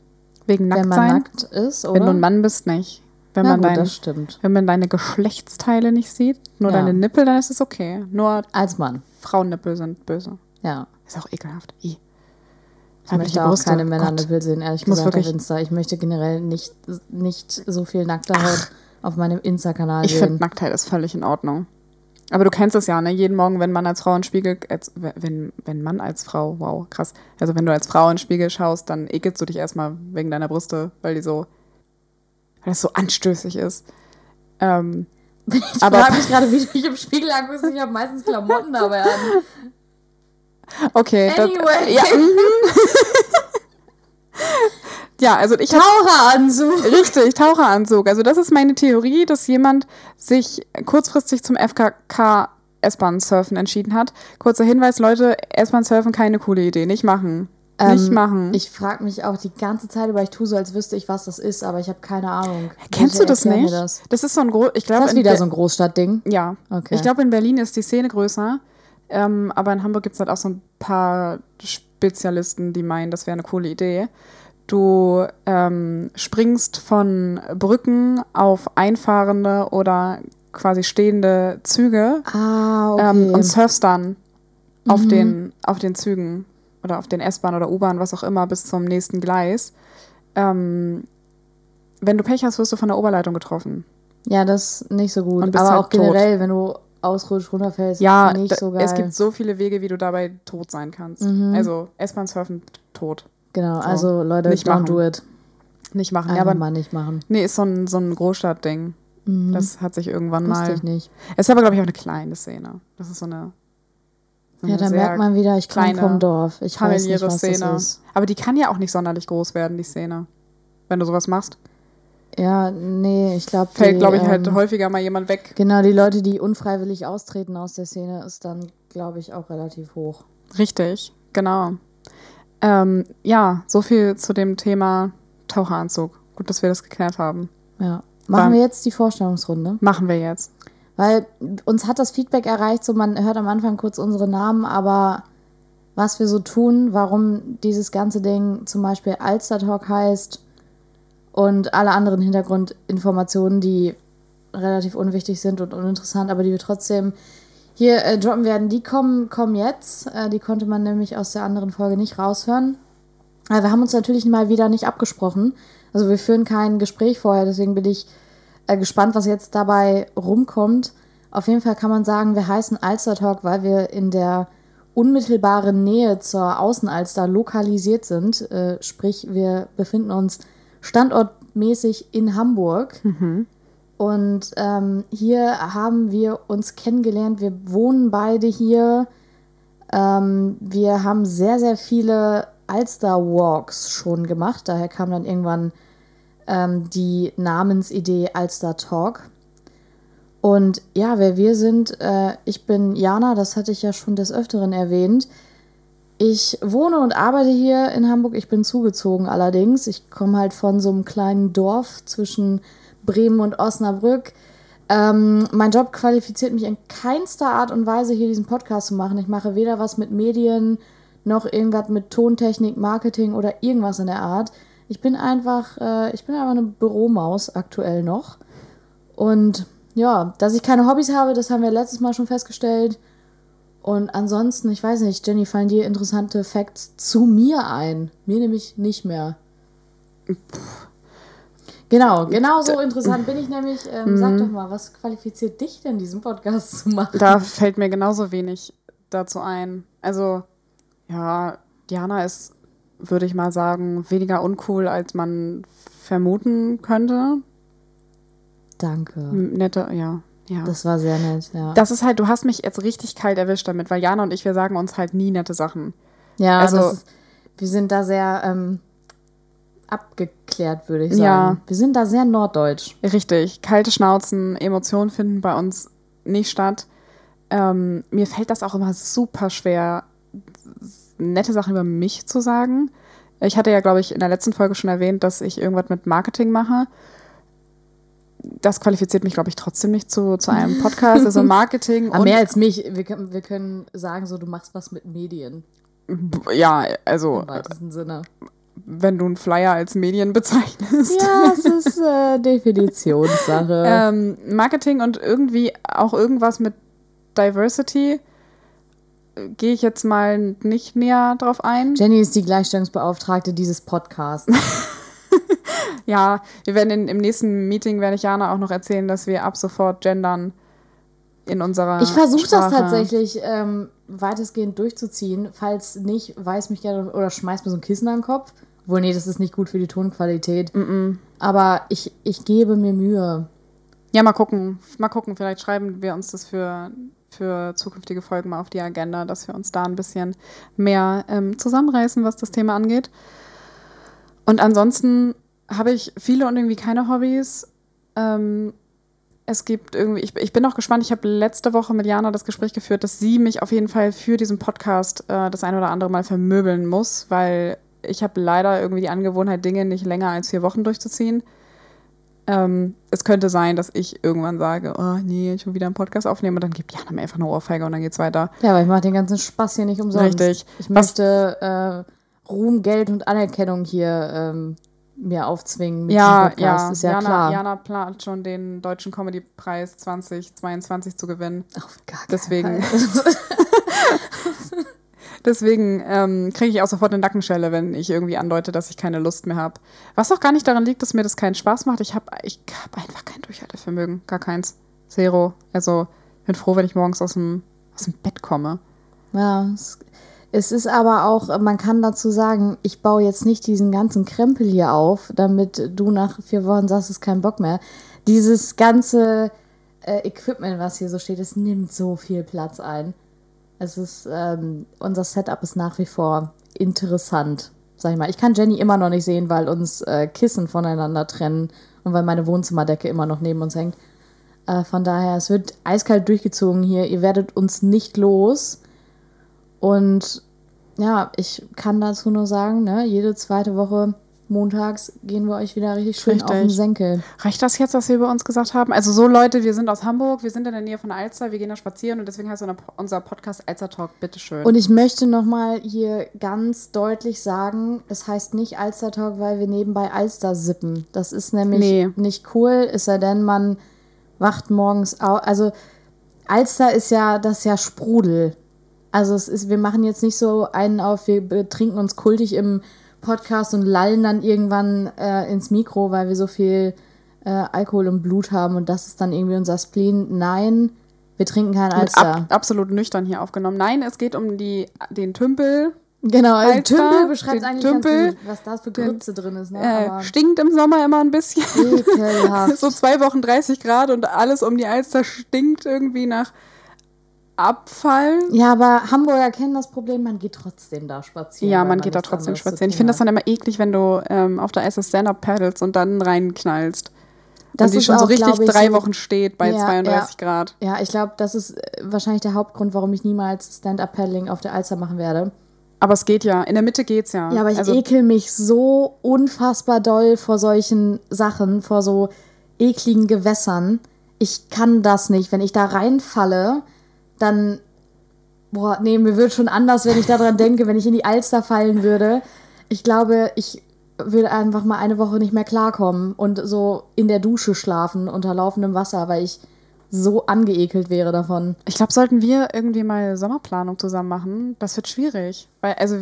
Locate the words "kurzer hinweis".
54.39-54.99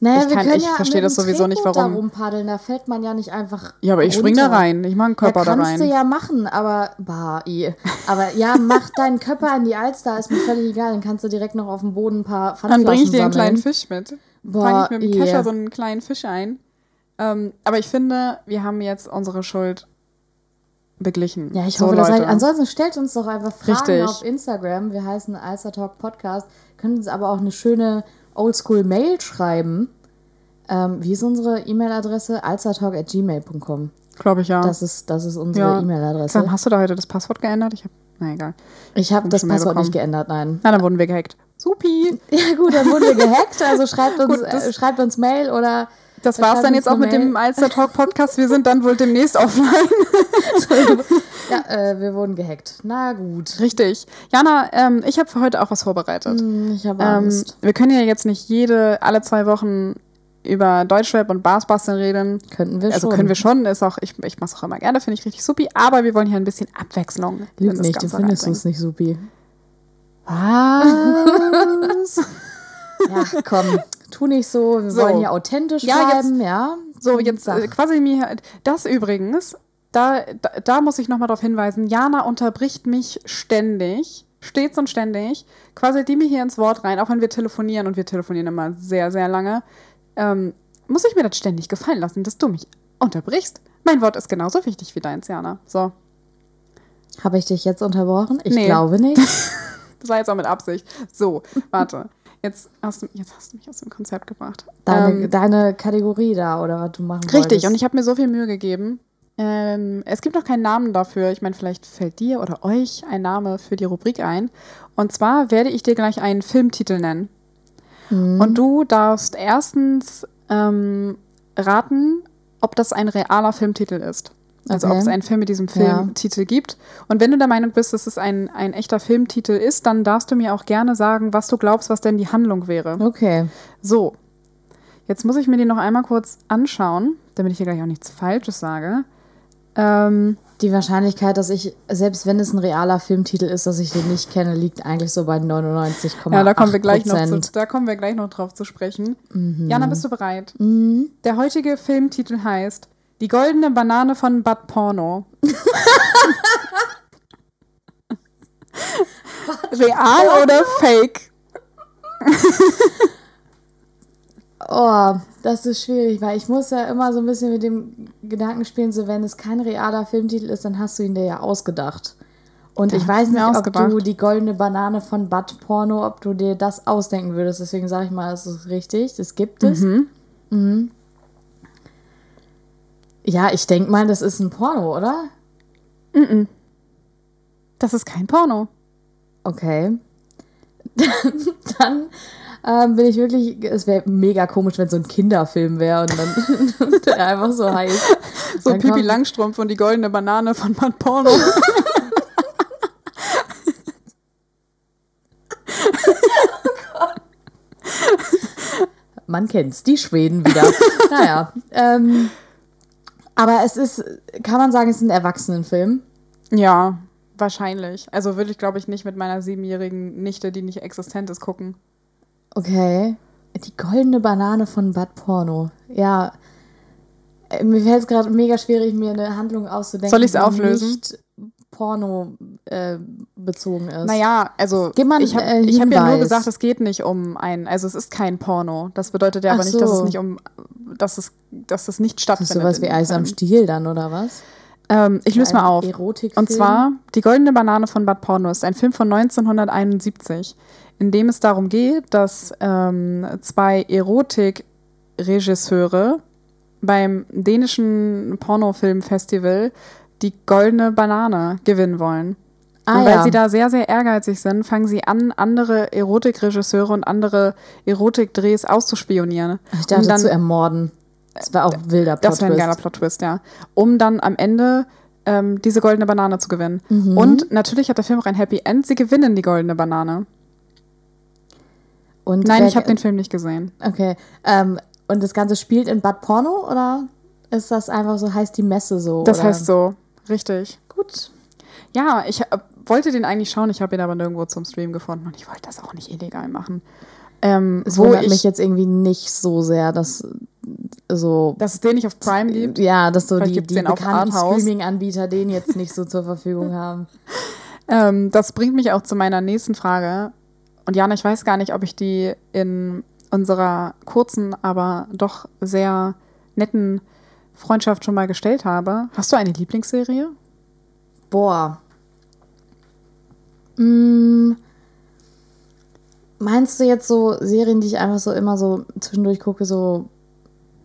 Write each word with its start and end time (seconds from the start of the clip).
Naja, 0.00 0.26
Ich 0.28 0.34
kann- 0.34 0.46
ich 0.50 0.62
ja 0.62 0.74
verstehe 0.76 1.00
das 1.00 1.14
sowieso 1.14 1.46
nicht, 1.46 1.56
Tretboot 1.62 1.76
warum. 1.76 1.92
Da 1.92 1.96
rumpaddeln, 1.98 2.46
da 2.46 2.58
fällt 2.58 2.86
man 2.86 3.02
ja 3.02 3.14
nicht 3.14 3.32
einfach. 3.32 3.72
ja, 3.80 3.94
aber 3.94 4.04
ich 4.04 4.12
spring 4.14 4.36
da 4.36 4.42
runter. 4.44 4.56
rein. 4.58 4.84
Ich 4.84 4.94
mache 4.94 5.06
einen 5.06 5.16
Körper 5.16 5.44
da 5.44 5.54
kannst 5.54 5.70
rein. 5.70 5.78
du 5.80 5.86
ja 5.86 6.04
machen, 6.04 6.46
aber 6.46 6.90
bah, 6.98 7.40
i. 7.46 7.72
aber 8.06 8.34
ja, 8.34 8.56
mach 8.60 8.90
deinen 8.90 9.18
Körper 9.20 9.56
in 9.56 9.64
die 9.64 9.74
Alster, 9.74 10.18
ist 10.18 10.30
mir 10.30 10.36
völlig 10.40 10.72
egal. 10.72 10.92
Dann 10.92 11.00
kannst 11.00 11.24
du 11.24 11.28
direkt 11.28 11.54
noch 11.54 11.66
auf 11.66 11.80
dem 11.80 11.94
Boden 11.94 12.20
ein 12.20 12.24
paar 12.24 12.50
Dann 12.50 12.56
Pfandflaschen 12.58 12.84
bringe 12.84 13.02
ich 13.04 13.10
dir 13.10 13.22
einen 13.22 13.30
kleinen 13.32 13.56
Fisch 13.56 13.88
mit. 13.88 14.18
Boah, 14.42 14.62
Fange 14.62 14.84
ich 14.84 14.90
mit 14.90 15.14
dem. 15.14 15.20
Kescher 15.22 15.42
so 15.44 15.50
einen 15.50 15.70
kleinen 15.70 16.00
Fisch 16.02 16.24
ein. 16.26 16.58
Ähm, 17.18 17.54
aber 17.64 17.78
ich 17.78 17.88
finde, 17.88 18.38
wir 18.44 18.62
haben 18.62 18.82
jetzt 18.82 19.08
unsere 19.08 19.42
Schuld 19.42 19.86
beglichen. 20.98 21.54
Ja, 21.54 21.66
ich 21.66 21.78
So, 21.78 21.86
hoffe, 21.86 21.96
das 21.96 22.08
Leute. 22.08 22.20
reicht. 22.22 22.32
Ansonsten 22.32 22.66
stellt 22.66 22.96
uns 22.96 23.14
doch 23.14 23.26
einfach 23.26 23.52
Fragen 23.52 23.72
Richtig. 23.72 24.04
auf 24.04 24.22
Instagram. 24.22 24.92
Wir 24.92 25.04
heißen 25.04 25.34
Alster 25.36 25.72
Talk 25.72 25.96
Podcast. 25.98 26.46
Könnt 26.76 26.96
uns 26.98 27.08
aber 27.08 27.30
auch 27.30 27.38
eine 27.40 27.52
schöne 27.52 28.04
Oldschool-Mail 28.36 29.20
schreiben. 29.20 29.88
Ähm, 30.68 31.02
wie 31.02 31.12
ist 31.12 31.22
unsere 31.22 31.60
E-Mail-Adresse? 31.60 32.42
alstertalk.gmail.com. 32.42 33.90
Glaube 34.18 34.40
ich 34.40 34.48
ja. 34.48 34.62
Das 34.62 34.82
ist, 34.82 35.08
das 35.10 35.24
ist 35.24 35.36
unsere 35.36 35.66
ja. 35.68 35.80
E-Mail-Adresse. 35.80 36.32
Sam, 36.32 36.50
hast 36.50 36.66
du 36.66 36.70
da 36.70 36.78
heute 36.80 36.94
das 36.94 37.06
Passwort 37.06 37.40
geändert? 37.40 37.74
Ich 37.74 37.84
habe, 37.84 37.94
na 38.18 38.32
egal. 38.32 38.54
Ich 38.94 39.12
habe 39.12 39.28
das 39.28 39.46
Passwort 39.46 39.76
nicht 39.76 39.92
geändert, 39.92 40.28
nein. 40.28 40.60
Na, 40.62 40.72
dann 40.72 40.82
wurden 40.82 40.98
wir 40.98 41.06
gehackt. 41.06 41.36
Supi. 41.56 42.18
Ja 42.30 42.54
gut, 42.56 42.74
dann 42.74 42.86
wurden 42.90 43.04
wir 43.04 43.14
gehackt. 43.14 43.62
Also 43.62 43.86
schreibt 43.86 44.18
uns, 44.20 44.38
Gut, 44.38 44.42
äh, 44.42 44.72
schreibt 44.72 44.98
uns 45.00 45.16
Mail 45.16 45.50
oder 45.50 45.88
Das 46.26 46.40
war's 46.40 46.50
schreibt 46.52 46.64
dann 46.64 46.74
jetzt 46.74 46.88
auch 46.88 46.96
mit 46.96 47.12
dem. 47.12 47.36
Alster 47.36 47.68
Talk 47.70 47.92
Podcast. 47.92 48.36
Wir 48.36 48.48
sind 48.48 48.66
dann 48.66 48.82
wohl 48.84 48.96
demnächst 48.96 49.36
offline. 49.36 49.66
ja, 51.50 51.64
äh, 51.68 52.00
wir 52.00 52.14
wurden 52.14 52.34
gehackt. 52.34 52.74
Na 52.82 53.12
gut. 53.12 53.58
Richtig. 53.60 54.06
Jana, 54.32 54.68
ähm, 54.72 55.02
ich 55.06 55.18
habe 55.18 55.30
für 55.30 55.40
heute 55.40 55.62
auch 55.62 55.70
was 55.70 55.82
vorbereitet. 55.84 56.40
Hm, 56.40 56.72
Ich 56.74 56.86
habe 56.86 57.02
Ähm, 57.02 57.08
Angst. 57.08 57.56
wir 57.60 57.72
können 57.72 57.92
ja 57.92 58.00
jetzt 58.00 58.26
nicht 58.26 58.48
jede, 58.48 59.00
alle 59.02 59.22
zwei 59.22 59.46
Wochen 59.46 59.94
über 60.44 60.84
Deutschrap 60.84 61.28
und 61.30 61.42
Barsbasteln 61.42 61.98
reden. 61.98 62.38
Könnten 62.50 62.80
wir 62.80 62.92
Also 62.92 63.08
schon. 63.08 63.16
können 63.16 63.28
wir 63.28 63.34
schon, 63.34 63.64
ist 63.66 63.82
auch, 63.82 63.98
ich, 64.00 64.14
ich 64.24 64.38
mache 64.38 64.50
es 64.52 64.54
auch 64.54 64.62
immer 64.62 64.78
gerne, 64.78 65.00
finde 65.00 65.18
ich 65.18 65.24
richtig 65.26 65.44
supi, 65.44 65.68
aber 65.74 66.04
wir 66.04 66.14
wollen 66.14 66.28
hier 66.28 66.36
ein 66.36 66.44
bisschen 66.44 66.68
Abwechslung. 66.78 67.46
Lüg 67.58 67.80
nicht, 67.80 68.00
du 68.02 68.08
findest 68.08 68.46
uns 68.46 68.64
nicht 68.64 68.78
supi. 68.78 69.18
Was? 70.26 72.20
Ja, 73.10 73.24
komm, 73.44 73.78
tu 74.10 74.26
nicht 74.26 74.46
so. 74.48 74.82
Wir 74.82 74.90
So. 74.90 75.02
wollen 75.02 75.18
hier 75.18 75.32
authentisch 75.32 75.82
Ja, 75.84 76.04
bleiben, 76.08 76.40
ja. 76.40 76.76
So, 77.00 77.18
jetzt 77.20 77.46
äh, 77.48 77.66
quasi 77.68 78.00
mir, 78.00 78.36
das 78.64 78.86
übrigens, 78.86 79.56
da, 79.92 80.20
da, 80.42 80.60
da 80.64 80.80
muss 80.80 80.98
ich 80.98 81.08
nochmal 81.08 81.28
darauf 81.28 81.40
hinweisen, 81.40 81.86
Jana 81.86 82.22
unterbricht 82.22 82.86
mich 82.86 83.20
ständig, 83.24 84.26
stets 84.40 84.78
und 84.78 84.88
ständig, 84.90 85.46
quasi 85.74 86.04
die 86.04 86.16
mir 86.16 86.26
hier 86.28 86.42
ins 86.42 86.58
Wort 86.58 86.84
rein, 86.84 86.98
auch 87.00 87.08
wenn 87.10 87.20
wir 87.20 87.28
telefonieren 87.30 87.86
und 87.86 87.96
wir 87.96 88.04
telefonieren 88.06 88.46
immer 88.48 88.72
sehr, 88.74 89.10
sehr 89.10 89.28
lange, 89.28 89.62
ähm, 90.16 90.54
muss 90.88 91.04
ich 91.04 91.14
mir 91.16 91.22
das 91.22 91.36
ständig 91.36 91.68
gefallen 91.68 91.98
lassen, 91.98 92.22
dass 92.22 92.38
du 92.38 92.48
mich 92.48 92.66
unterbrichst. 92.98 93.60
Mein 93.84 94.00
Wort 94.00 94.16
ist 94.16 94.28
genauso 94.28 94.64
wichtig 94.66 94.94
wie 94.94 95.00
deins, 95.00 95.28
Jana. 95.28 95.58
So, 95.66 95.92
Habe 97.22 97.38
ich 97.38 97.44
dich 97.46 97.64
jetzt 97.64 97.82
unterbrochen? 97.82 98.40
Ich 98.44 98.54
Nee. 98.54 98.66
glaube 98.66 99.00
nicht. 99.00 99.16
das 100.00 100.08
war 100.08 100.18
jetzt 100.18 100.28
auch 100.28 100.34
mit 100.34 100.46
Absicht. 100.46 100.86
So, 101.12 101.42
warte. 101.70 102.08
Jetzt 102.42 102.70
hast 102.82 103.02
du, 103.02 103.08
jetzt 103.14 103.34
hast 103.36 103.52
du 103.52 103.56
mich 103.56 103.68
aus 103.68 103.80
dem 103.80 103.90
Konzept 103.90 104.26
gebracht. 104.26 104.66
Deine, 104.84 105.24
Ähm, 105.24 105.30
deine 105.30 105.74
Kategorie 105.74 106.34
da 106.34 106.62
oder 106.62 106.80
was 106.80 106.92
du 106.92 107.02
machen 107.02 107.22
Richtig, 107.24 107.34
wolltest. 107.42 107.66
und 107.66 107.74
ich 107.74 107.84
habe 107.84 107.96
mir 107.96 108.02
so 108.02 108.14
viel 108.14 108.28
Mühe 108.28 108.46
gegeben. 108.46 109.00
Ähm, 109.38 110.02
es 110.06 110.22
gibt 110.22 110.34
noch 110.34 110.44
keinen 110.44 110.62
Namen 110.62 110.92
dafür. 110.92 111.30
Ich 111.30 111.42
meine, 111.42 111.54
vielleicht 111.54 111.84
fällt 111.84 112.20
dir 112.20 112.40
oder 112.40 112.64
euch 112.64 113.02
ein 113.10 113.22
Name 113.22 113.58
für 113.58 113.76
die 113.76 113.84
Rubrik 113.84 114.20
ein. 114.20 114.50
Und 114.94 115.12
zwar 115.12 115.50
werde 115.50 115.68
ich 115.70 115.82
dir 115.82 115.94
gleich 115.94 116.22
einen 116.22 116.40
Filmtitel 116.42 116.98
nennen. 116.98 117.28
Mhm. 118.10 118.40
Und 118.40 118.54
du 118.56 118.84
darfst 118.84 119.34
erstens 119.34 120.26
ähm, 120.48 121.18
raten, 121.58 122.22
ob 122.60 122.76
das 122.76 122.92
ein 122.92 123.08
realer 123.08 123.52
Filmtitel 123.52 123.94
ist. 123.96 124.30
Also 124.68 124.86
Okay. 124.88 124.96
ob 124.96 125.02
es 125.02 125.08
einen 125.08 125.22
Film 125.22 125.40
mit 125.40 125.48
diesem 125.48 125.66
Ja. 125.66 125.72
Filmtitel 125.98 126.44
gibt. 126.44 126.76
Und 127.08 127.20
wenn 127.20 127.30
du 127.30 127.38
der 127.38 127.46
Meinung 127.46 127.70
bist, 127.72 127.92
dass 127.92 128.06
es 128.06 128.18
ein, 128.18 128.50
ein 128.52 128.72
echter 128.72 128.98
Filmtitel 129.00 129.52
ist, 129.52 129.86
dann 129.86 130.02
darfst 130.04 130.30
du 130.30 130.36
mir 130.36 130.54
auch 130.54 130.64
gerne 130.66 130.96
sagen, 130.96 131.32
was 131.32 131.46
du 131.46 131.56
glaubst, 131.56 131.88
was 131.90 132.00
denn 132.00 132.18
die 132.18 132.28
Handlung 132.28 132.66
wäre. 132.66 132.96
Okay. 133.00 133.46
So, 133.82 134.14
jetzt 135.06 135.24
muss 135.24 135.36
ich 135.36 135.46
mir 135.46 135.56
den 135.56 135.68
noch 135.68 135.76
einmal 135.76 136.02
kurz 136.02 136.38
anschauen, 136.48 137.14
damit 137.36 137.52
ich 137.52 137.58
hier 137.58 137.66
gleich 137.66 137.80
auch 137.80 137.86
nichts 137.86 138.10
Falsches 138.10 138.58
sage. 138.58 139.04
Ähm, 139.76 140.36
Die 140.62 140.72
Wahrscheinlichkeit, 140.72 141.36
dass 141.36 141.50
ich, 141.50 141.76
selbst 141.88 142.24
wenn 142.26 142.40
es 142.40 142.52
ein 142.54 142.58
realer 142.58 142.98
Filmtitel 142.98 143.44
ist, 143.44 143.66
dass 143.66 143.78
ich 143.78 143.90
den 143.90 144.08
nicht 144.10 144.32
kenne, 144.32 144.54
liegt 144.54 144.86
eigentlich 144.86 145.12
so 145.12 145.26
bei 145.26 145.36
99,8 145.36 146.32
ja, 146.32 146.42
da 146.42 146.54
kommen 146.54 146.72
wir 146.72 146.80
gleich 146.80 147.04
noch 147.04 147.22
zu, 147.26 147.52
da 147.52 147.66
kommen 147.66 147.86
wir 147.86 147.96
gleich 147.96 148.14
noch 148.16 148.30
drauf 148.30 148.54
zu 148.54 148.64
sprechen. 148.64 149.16
Mhm. 149.32 149.68
Jana, 149.68 149.86
bist 149.86 150.02
du 150.02 150.08
bereit? 150.08 150.54
Der 150.58 151.36
heutige 151.36 151.76
Filmtitel 151.76 152.42
heißt 152.42 152.88
Die 153.20 153.28
goldene 153.28 153.70
Banane 153.70 154.14
von 154.14 154.42
Bad 154.42 154.66
Porno. 154.66 155.26
Real 159.72 160.42
oder 160.42 160.64
Fake? 160.80 161.30
Oh, 164.68 165.14
das 165.42 165.64
ist 165.66 165.84
schwierig, 165.84 166.20
weil 166.20 166.36
ich 166.36 166.48
muss 166.48 166.70
ja 166.70 166.86
immer 166.86 167.12
so 167.12 167.20
ein 167.20 167.26
bisschen 167.26 167.52
mit 167.52 167.62
dem 167.62 168.08
Gedanken 168.22 168.64
spielen, 168.64 168.90
so 168.90 169.06
wenn 169.06 169.22
es 169.22 169.36
kein 169.36 169.60
realer 169.60 170.06
Filmtitel 170.06 170.50
ist, 170.50 170.64
dann 170.64 170.78
hast 170.78 170.98
du 170.98 171.04
ihn 171.04 171.14
dir 171.14 171.24
ja 171.24 171.40
ausgedacht. 171.40 172.16
Und 172.74 172.92
Der 172.92 172.98
ich 172.98 173.06
weiß 173.06 173.30
mir 173.30 173.48
nicht, 173.48 173.58
ob 173.58 173.72
du 173.72 173.98
die 173.98 174.16
goldene 174.16 174.54
Banane 174.54 175.00
von 175.00 175.28
Bad 175.28 175.60
Porno, 175.60 176.04
ob 176.04 176.20
du 176.20 176.34
dir 176.34 176.56
das 176.56 176.86
ausdenken 176.86 177.34
würdest. 177.34 177.60
Deswegen 177.60 177.88
sage 177.88 178.06
ich 178.06 178.10
mal, 178.10 178.32
es 178.34 178.46
ist 178.46 178.66
richtig, 178.66 179.14
das 179.14 179.34
gibt 179.34 179.62
es. 179.62 179.80
Mhm. 180.50 180.90
Ja, 183.28 183.52
ich 183.52 183.66
denke 183.66 183.90
mal, 183.90 184.06
das 184.06 184.22
ist 184.22 184.38
ein 184.38 184.50
Porno, 184.50 184.96
oder? 184.96 185.24
Das 187.78 187.92
ist 187.92 188.06
kein 188.06 188.28
Porno. 188.28 188.68
Okay. 189.42 189.98
dann 191.78 192.06
ähm, 192.64 192.94
bin 192.94 193.06
ich 193.06 193.16
wirklich, 193.16 193.62
es 193.64 193.88
wäre 193.88 194.08
mega 194.08 194.46
komisch, 194.46 194.78
wenn 194.78 194.88
so 194.88 194.96
ein 194.96 195.06
Kinderfilm 195.06 195.80
wäre 195.80 196.02
und 196.02 196.16
dann 196.16 197.00
der 197.06 197.26
einfach 197.26 197.52
so 197.52 197.72
heißt. 197.72 198.16
So 198.62 198.70
Dann 198.70 198.78
Pipi 198.78 199.02
Langstrumpf 199.02 199.58
und 199.58 199.68
die 199.68 199.76
goldene 199.76 200.08
Banane 200.08 200.54
von 200.54 200.72
Bad 200.72 200.98
Porno. 200.98 201.30
Man 209.26 209.46
kennt's, 209.48 209.82
die 209.82 209.98
Schweden 209.98 210.46
wieder. 210.46 210.62
naja. 211.10 211.52
Ähm, 211.72 212.30
aber 213.36 213.60
es 213.64 213.76
ist, 213.76 214.04
kann 214.42 214.58
man 214.58 214.72
sagen, 214.72 214.90
es 214.90 214.96
ist 214.96 215.02
ein 215.02 215.10
Erwachsenenfilm. 215.10 216.02
Ja, 216.50 216.98
wahrscheinlich. 217.38 218.06
Also 218.12 218.36
würde 218.36 218.50
ich, 218.50 218.58
glaube 218.58 218.78
ich, 218.78 218.88
nicht 218.88 219.04
mit 219.04 219.16
meiner 219.16 219.42
siebenjährigen 219.42 220.22
Nichte, 220.22 220.50
die 220.52 220.62
nicht 220.62 220.82
existent 220.82 221.30
ist, 221.30 221.40
gucken. 221.40 221.76
Okay. 222.54 223.16
Die 223.64 223.76
goldene 223.76 224.20
Banane 224.20 224.66
von 224.66 224.92
Bad 224.92 225.14
Porno. 225.14 225.70
Ja. 225.88 226.32
Äh, 227.48 227.64
Mir 227.64 227.80
fällt 227.82 228.00
es 228.00 228.06
gerade 228.06 228.28
mega 228.30 228.58
schwierig, 228.58 228.94
mir 228.94 229.10
eine 229.12 229.36
Handlung 229.36 229.66
auszudenken, 229.68 230.10
Soll 230.10 230.24
ich's 230.24 230.32
die 230.32 230.38
auflösen? 230.38 230.88
nicht 230.90 231.18
Porno 231.76 232.32
äh, 232.64 232.96
bezogen 233.36 233.88
ist. 233.88 234.06
Naja, 234.06 234.50
also 234.56 234.90
mal 235.04 235.22
ich 235.22 235.34
habe 235.34 235.44
äh, 235.44 235.70
hab 235.78 235.92
ja 235.92 236.08
nur 236.08 236.16
gesagt, 236.18 236.46
es 236.46 236.58
geht 236.58 236.80
nicht 236.80 237.02
um 237.02 237.36
ein, 237.36 237.68
also 237.68 237.86
es 237.86 237.94
ist 237.94 238.10
kein 238.10 238.38
Porno. 238.38 238.88
Das 238.94 239.10
bedeutet 239.10 239.44
ja 239.44 239.50
Ach 239.50 239.56
aber 239.56 239.64
nicht, 239.64 239.78
dass 239.78 239.90
es 239.90 239.98
so. 239.98 240.04
nicht 240.04 240.16
um, 240.16 240.38
dass 240.96 241.18
es, 241.18 241.32
dass 241.50 241.88
es 241.88 242.00
nicht 242.00 242.16
Das 242.16 242.22
stattfindet. 242.22 242.56
ist 242.56 242.62
sowas 242.62 242.80
wie 242.80 242.88
Eis 242.88 243.10
am. 243.10 243.26
Stiel 243.26 243.66
dann, 243.66 243.86
oder 243.86 244.10
was? 244.10 244.40
Ähm, 244.88 245.20
ich 245.24 245.34
löse 245.34 245.52
mal 245.52 245.66
auf. 245.66 245.84
Und 245.84 246.50
zwar 246.50 246.92
Die 247.14 247.20
goldene 247.20 247.52
Banane 247.52 247.86
von 247.86 248.06
Bad 248.06 248.22
Porno 248.22 248.50
ist 248.50 248.64
ein 248.64 248.72
Film 248.72 248.94
von 248.94 249.12
1971, 249.12 250.56
in 250.98 251.10
dem 251.10 251.28
es 251.28 251.40
darum 251.40 251.68
geht, 251.68 252.14
dass 252.14 252.54
ähm, 252.60 253.26
zwei 253.42 253.82
Erotikregisseure 253.82 256.20
beim 256.80 257.26
dänischen 257.30 258.38
Pornofilmfestival 258.40 259.72
die 260.22 260.32
goldene 260.46 260.92
Banane 260.92 261.56
gewinnen 261.64 261.98
wollen. 261.98 262.36
Ah, 262.86 263.00
und 263.00 263.04
weil 263.04 263.14
ja. 263.16 263.22
sie 263.24 263.30
da 263.32 263.48
sehr, 263.48 263.68
sehr 263.68 263.88
ehrgeizig 263.88 264.40
sind, 264.40 264.64
fangen 264.64 264.86
sie 264.86 265.02
an, 265.04 265.32
andere 265.36 265.92
Erotikregisseure 265.92 266.92
und 266.92 267.04
andere 267.04 267.54
Erotikdrehs 267.84 268.64
auszuspionionieren. 268.64 269.58
Ich 269.72 269.86
dachte 269.86 270.02
um 270.02 270.08
dann, 270.08 270.20
zu 270.20 270.30
ermorden. 270.30 270.92
Das 271.34 271.52
war 271.52 271.66
auch 271.66 271.74
ein 271.74 271.90
wilder 271.90 272.16
Plot 272.16 272.32
das 272.32 272.40
wäre 272.40 272.52
ein 272.52 272.58
geiler 272.58 272.76
Plot-Twist, 272.76 273.22
ja. 273.22 273.40
Um 273.74 273.98
dann 273.98 274.20
am 274.20 274.36
Ende 274.36 274.86
ähm, 275.26 275.60
diese 275.60 275.80
goldene 275.80 276.06
Banane 276.06 276.38
zu 276.38 276.48
gewinnen. 276.48 276.80
Mhm. 276.88 277.18
Und 277.18 277.52
natürlich 277.52 277.90
hat 277.90 277.98
der 277.98 278.04
Film 278.04 278.20
auch 278.20 278.26
ein 278.26 278.36
Happy 278.36 278.60
End. 278.64 278.86
Sie 278.86 278.94
gewinnen 278.94 279.34
die 279.34 279.42
goldene 279.42 279.74
Banane. 279.74 280.26
Und 282.24 282.46
Nein, 282.46 282.66
ich 282.66 282.76
habe 282.76 282.86
den 282.86 282.98
Film 282.98 283.16
nicht 283.16 283.30
gesehen. 283.30 283.72
Okay. 283.84 284.16
Ähm, 284.44 284.78
und 285.08 285.22
das 285.22 285.34
Ganze 285.34 285.56
spielt 285.56 285.88
in 285.88 286.00
Bad 286.00 286.20
Porno 286.20 286.68
oder 286.70 287.04
ist 287.50 287.70
das 287.70 287.88
einfach 287.88 288.18
so, 288.18 288.32
heißt 288.32 288.56
die 288.56 288.62
Messe 288.62 288.98
so? 288.98 289.24
Das 289.24 289.38
oder? 289.38 289.48
heißt 289.48 289.66
so, 289.66 289.94
richtig. 290.28 290.78
Gut. 290.88 291.30
Ja, 291.94 292.24
ich 292.26 292.40
äh, 292.42 292.58
wollte 292.86 293.12
den 293.12 293.24
eigentlich 293.24 293.50
schauen, 293.50 293.70
ich 293.70 293.82
habe 293.82 293.94
ihn 293.96 294.00
aber 294.00 294.14
nirgendwo 294.14 294.44
zum 294.44 294.64
Stream 294.64 294.92
gefunden 294.92 295.26
und 295.26 295.36
ich 295.36 295.48
wollte 295.48 295.62
das 295.62 295.82
auch 295.82 295.94
nicht 295.94 296.10
illegal 296.10 296.48
machen. 296.48 296.82
Ähm, 297.42 297.82
Es 297.86 297.98
wo 297.98 298.04
wundert 298.04 298.24
ich, 298.24 298.30
mich 298.30 298.42
jetzt 298.44 298.60
irgendwie 298.60 298.86
nicht 298.86 299.30
so 299.30 299.62
sehr, 299.62 299.92
dass 299.92 300.26
so. 301.10 301.54
dass 301.58 301.74
es 301.74 301.80
den 301.80 301.94
nicht 301.94 302.06
auf 302.06 302.18
Prime 302.18 302.50
gibt. 302.50 302.78
Ja, 302.78 303.10
dass 303.10 303.28
so 303.28 303.36
Vielleicht 303.36 303.56
die, 303.56 303.62
die 303.62 303.82
bekannten. 303.82 304.32
Streaming-Anbieter 304.36 305.28
den 305.28 305.50
jetzt 305.50 305.76
nicht 305.76 305.94
so 305.94 306.04
zur 306.04 306.24
Verfügung 306.24 306.74
haben. 306.74 307.06
Ähm, 307.88 308.30
das 308.30 308.52
bringt 308.52 308.74
mich 308.74 308.92
auch 308.92 309.02
zu 309.02 309.14
meiner 309.14 309.40
nächsten 309.40 309.74
Frage. 309.74 310.32
Und 310.86 310.96
Jana, 310.96 311.14
ich 311.14 311.24
weiß 311.24 311.44
gar 311.44 311.56
nicht, 311.56 311.74
ob 311.74 311.82
ich 311.82 311.94
die 311.94 312.32
in 312.52 313.04
unserer 313.30 313.94
kurzen, 314.04 314.54
aber 314.62 315.08
doch 315.12 315.48
sehr 315.60 316.14
netten 316.54 317.00
Freundschaft 317.56 318.04
schon 318.04 318.14
mal 318.14 318.26
gestellt 318.26 318.64
habe. 318.64 319.08
Hast 319.16 319.32
du 319.32 319.36
eine 319.36 319.50
Lieblingsserie? 319.50 320.28
Boah. 321.30 321.80
Mm, 323.76 324.52
meinst 326.38 326.78
du 326.80 326.84
jetzt 326.84 327.08
so 327.08 327.36
Serien, 327.40 327.80
die 327.80 327.88
ich 327.88 327.98
einfach 327.98 328.18
so 328.18 328.32
immer 328.32 328.56
so 328.56 328.84
zwischendurch 329.00 329.40
gucke, 329.40 329.64
so 329.64 330.06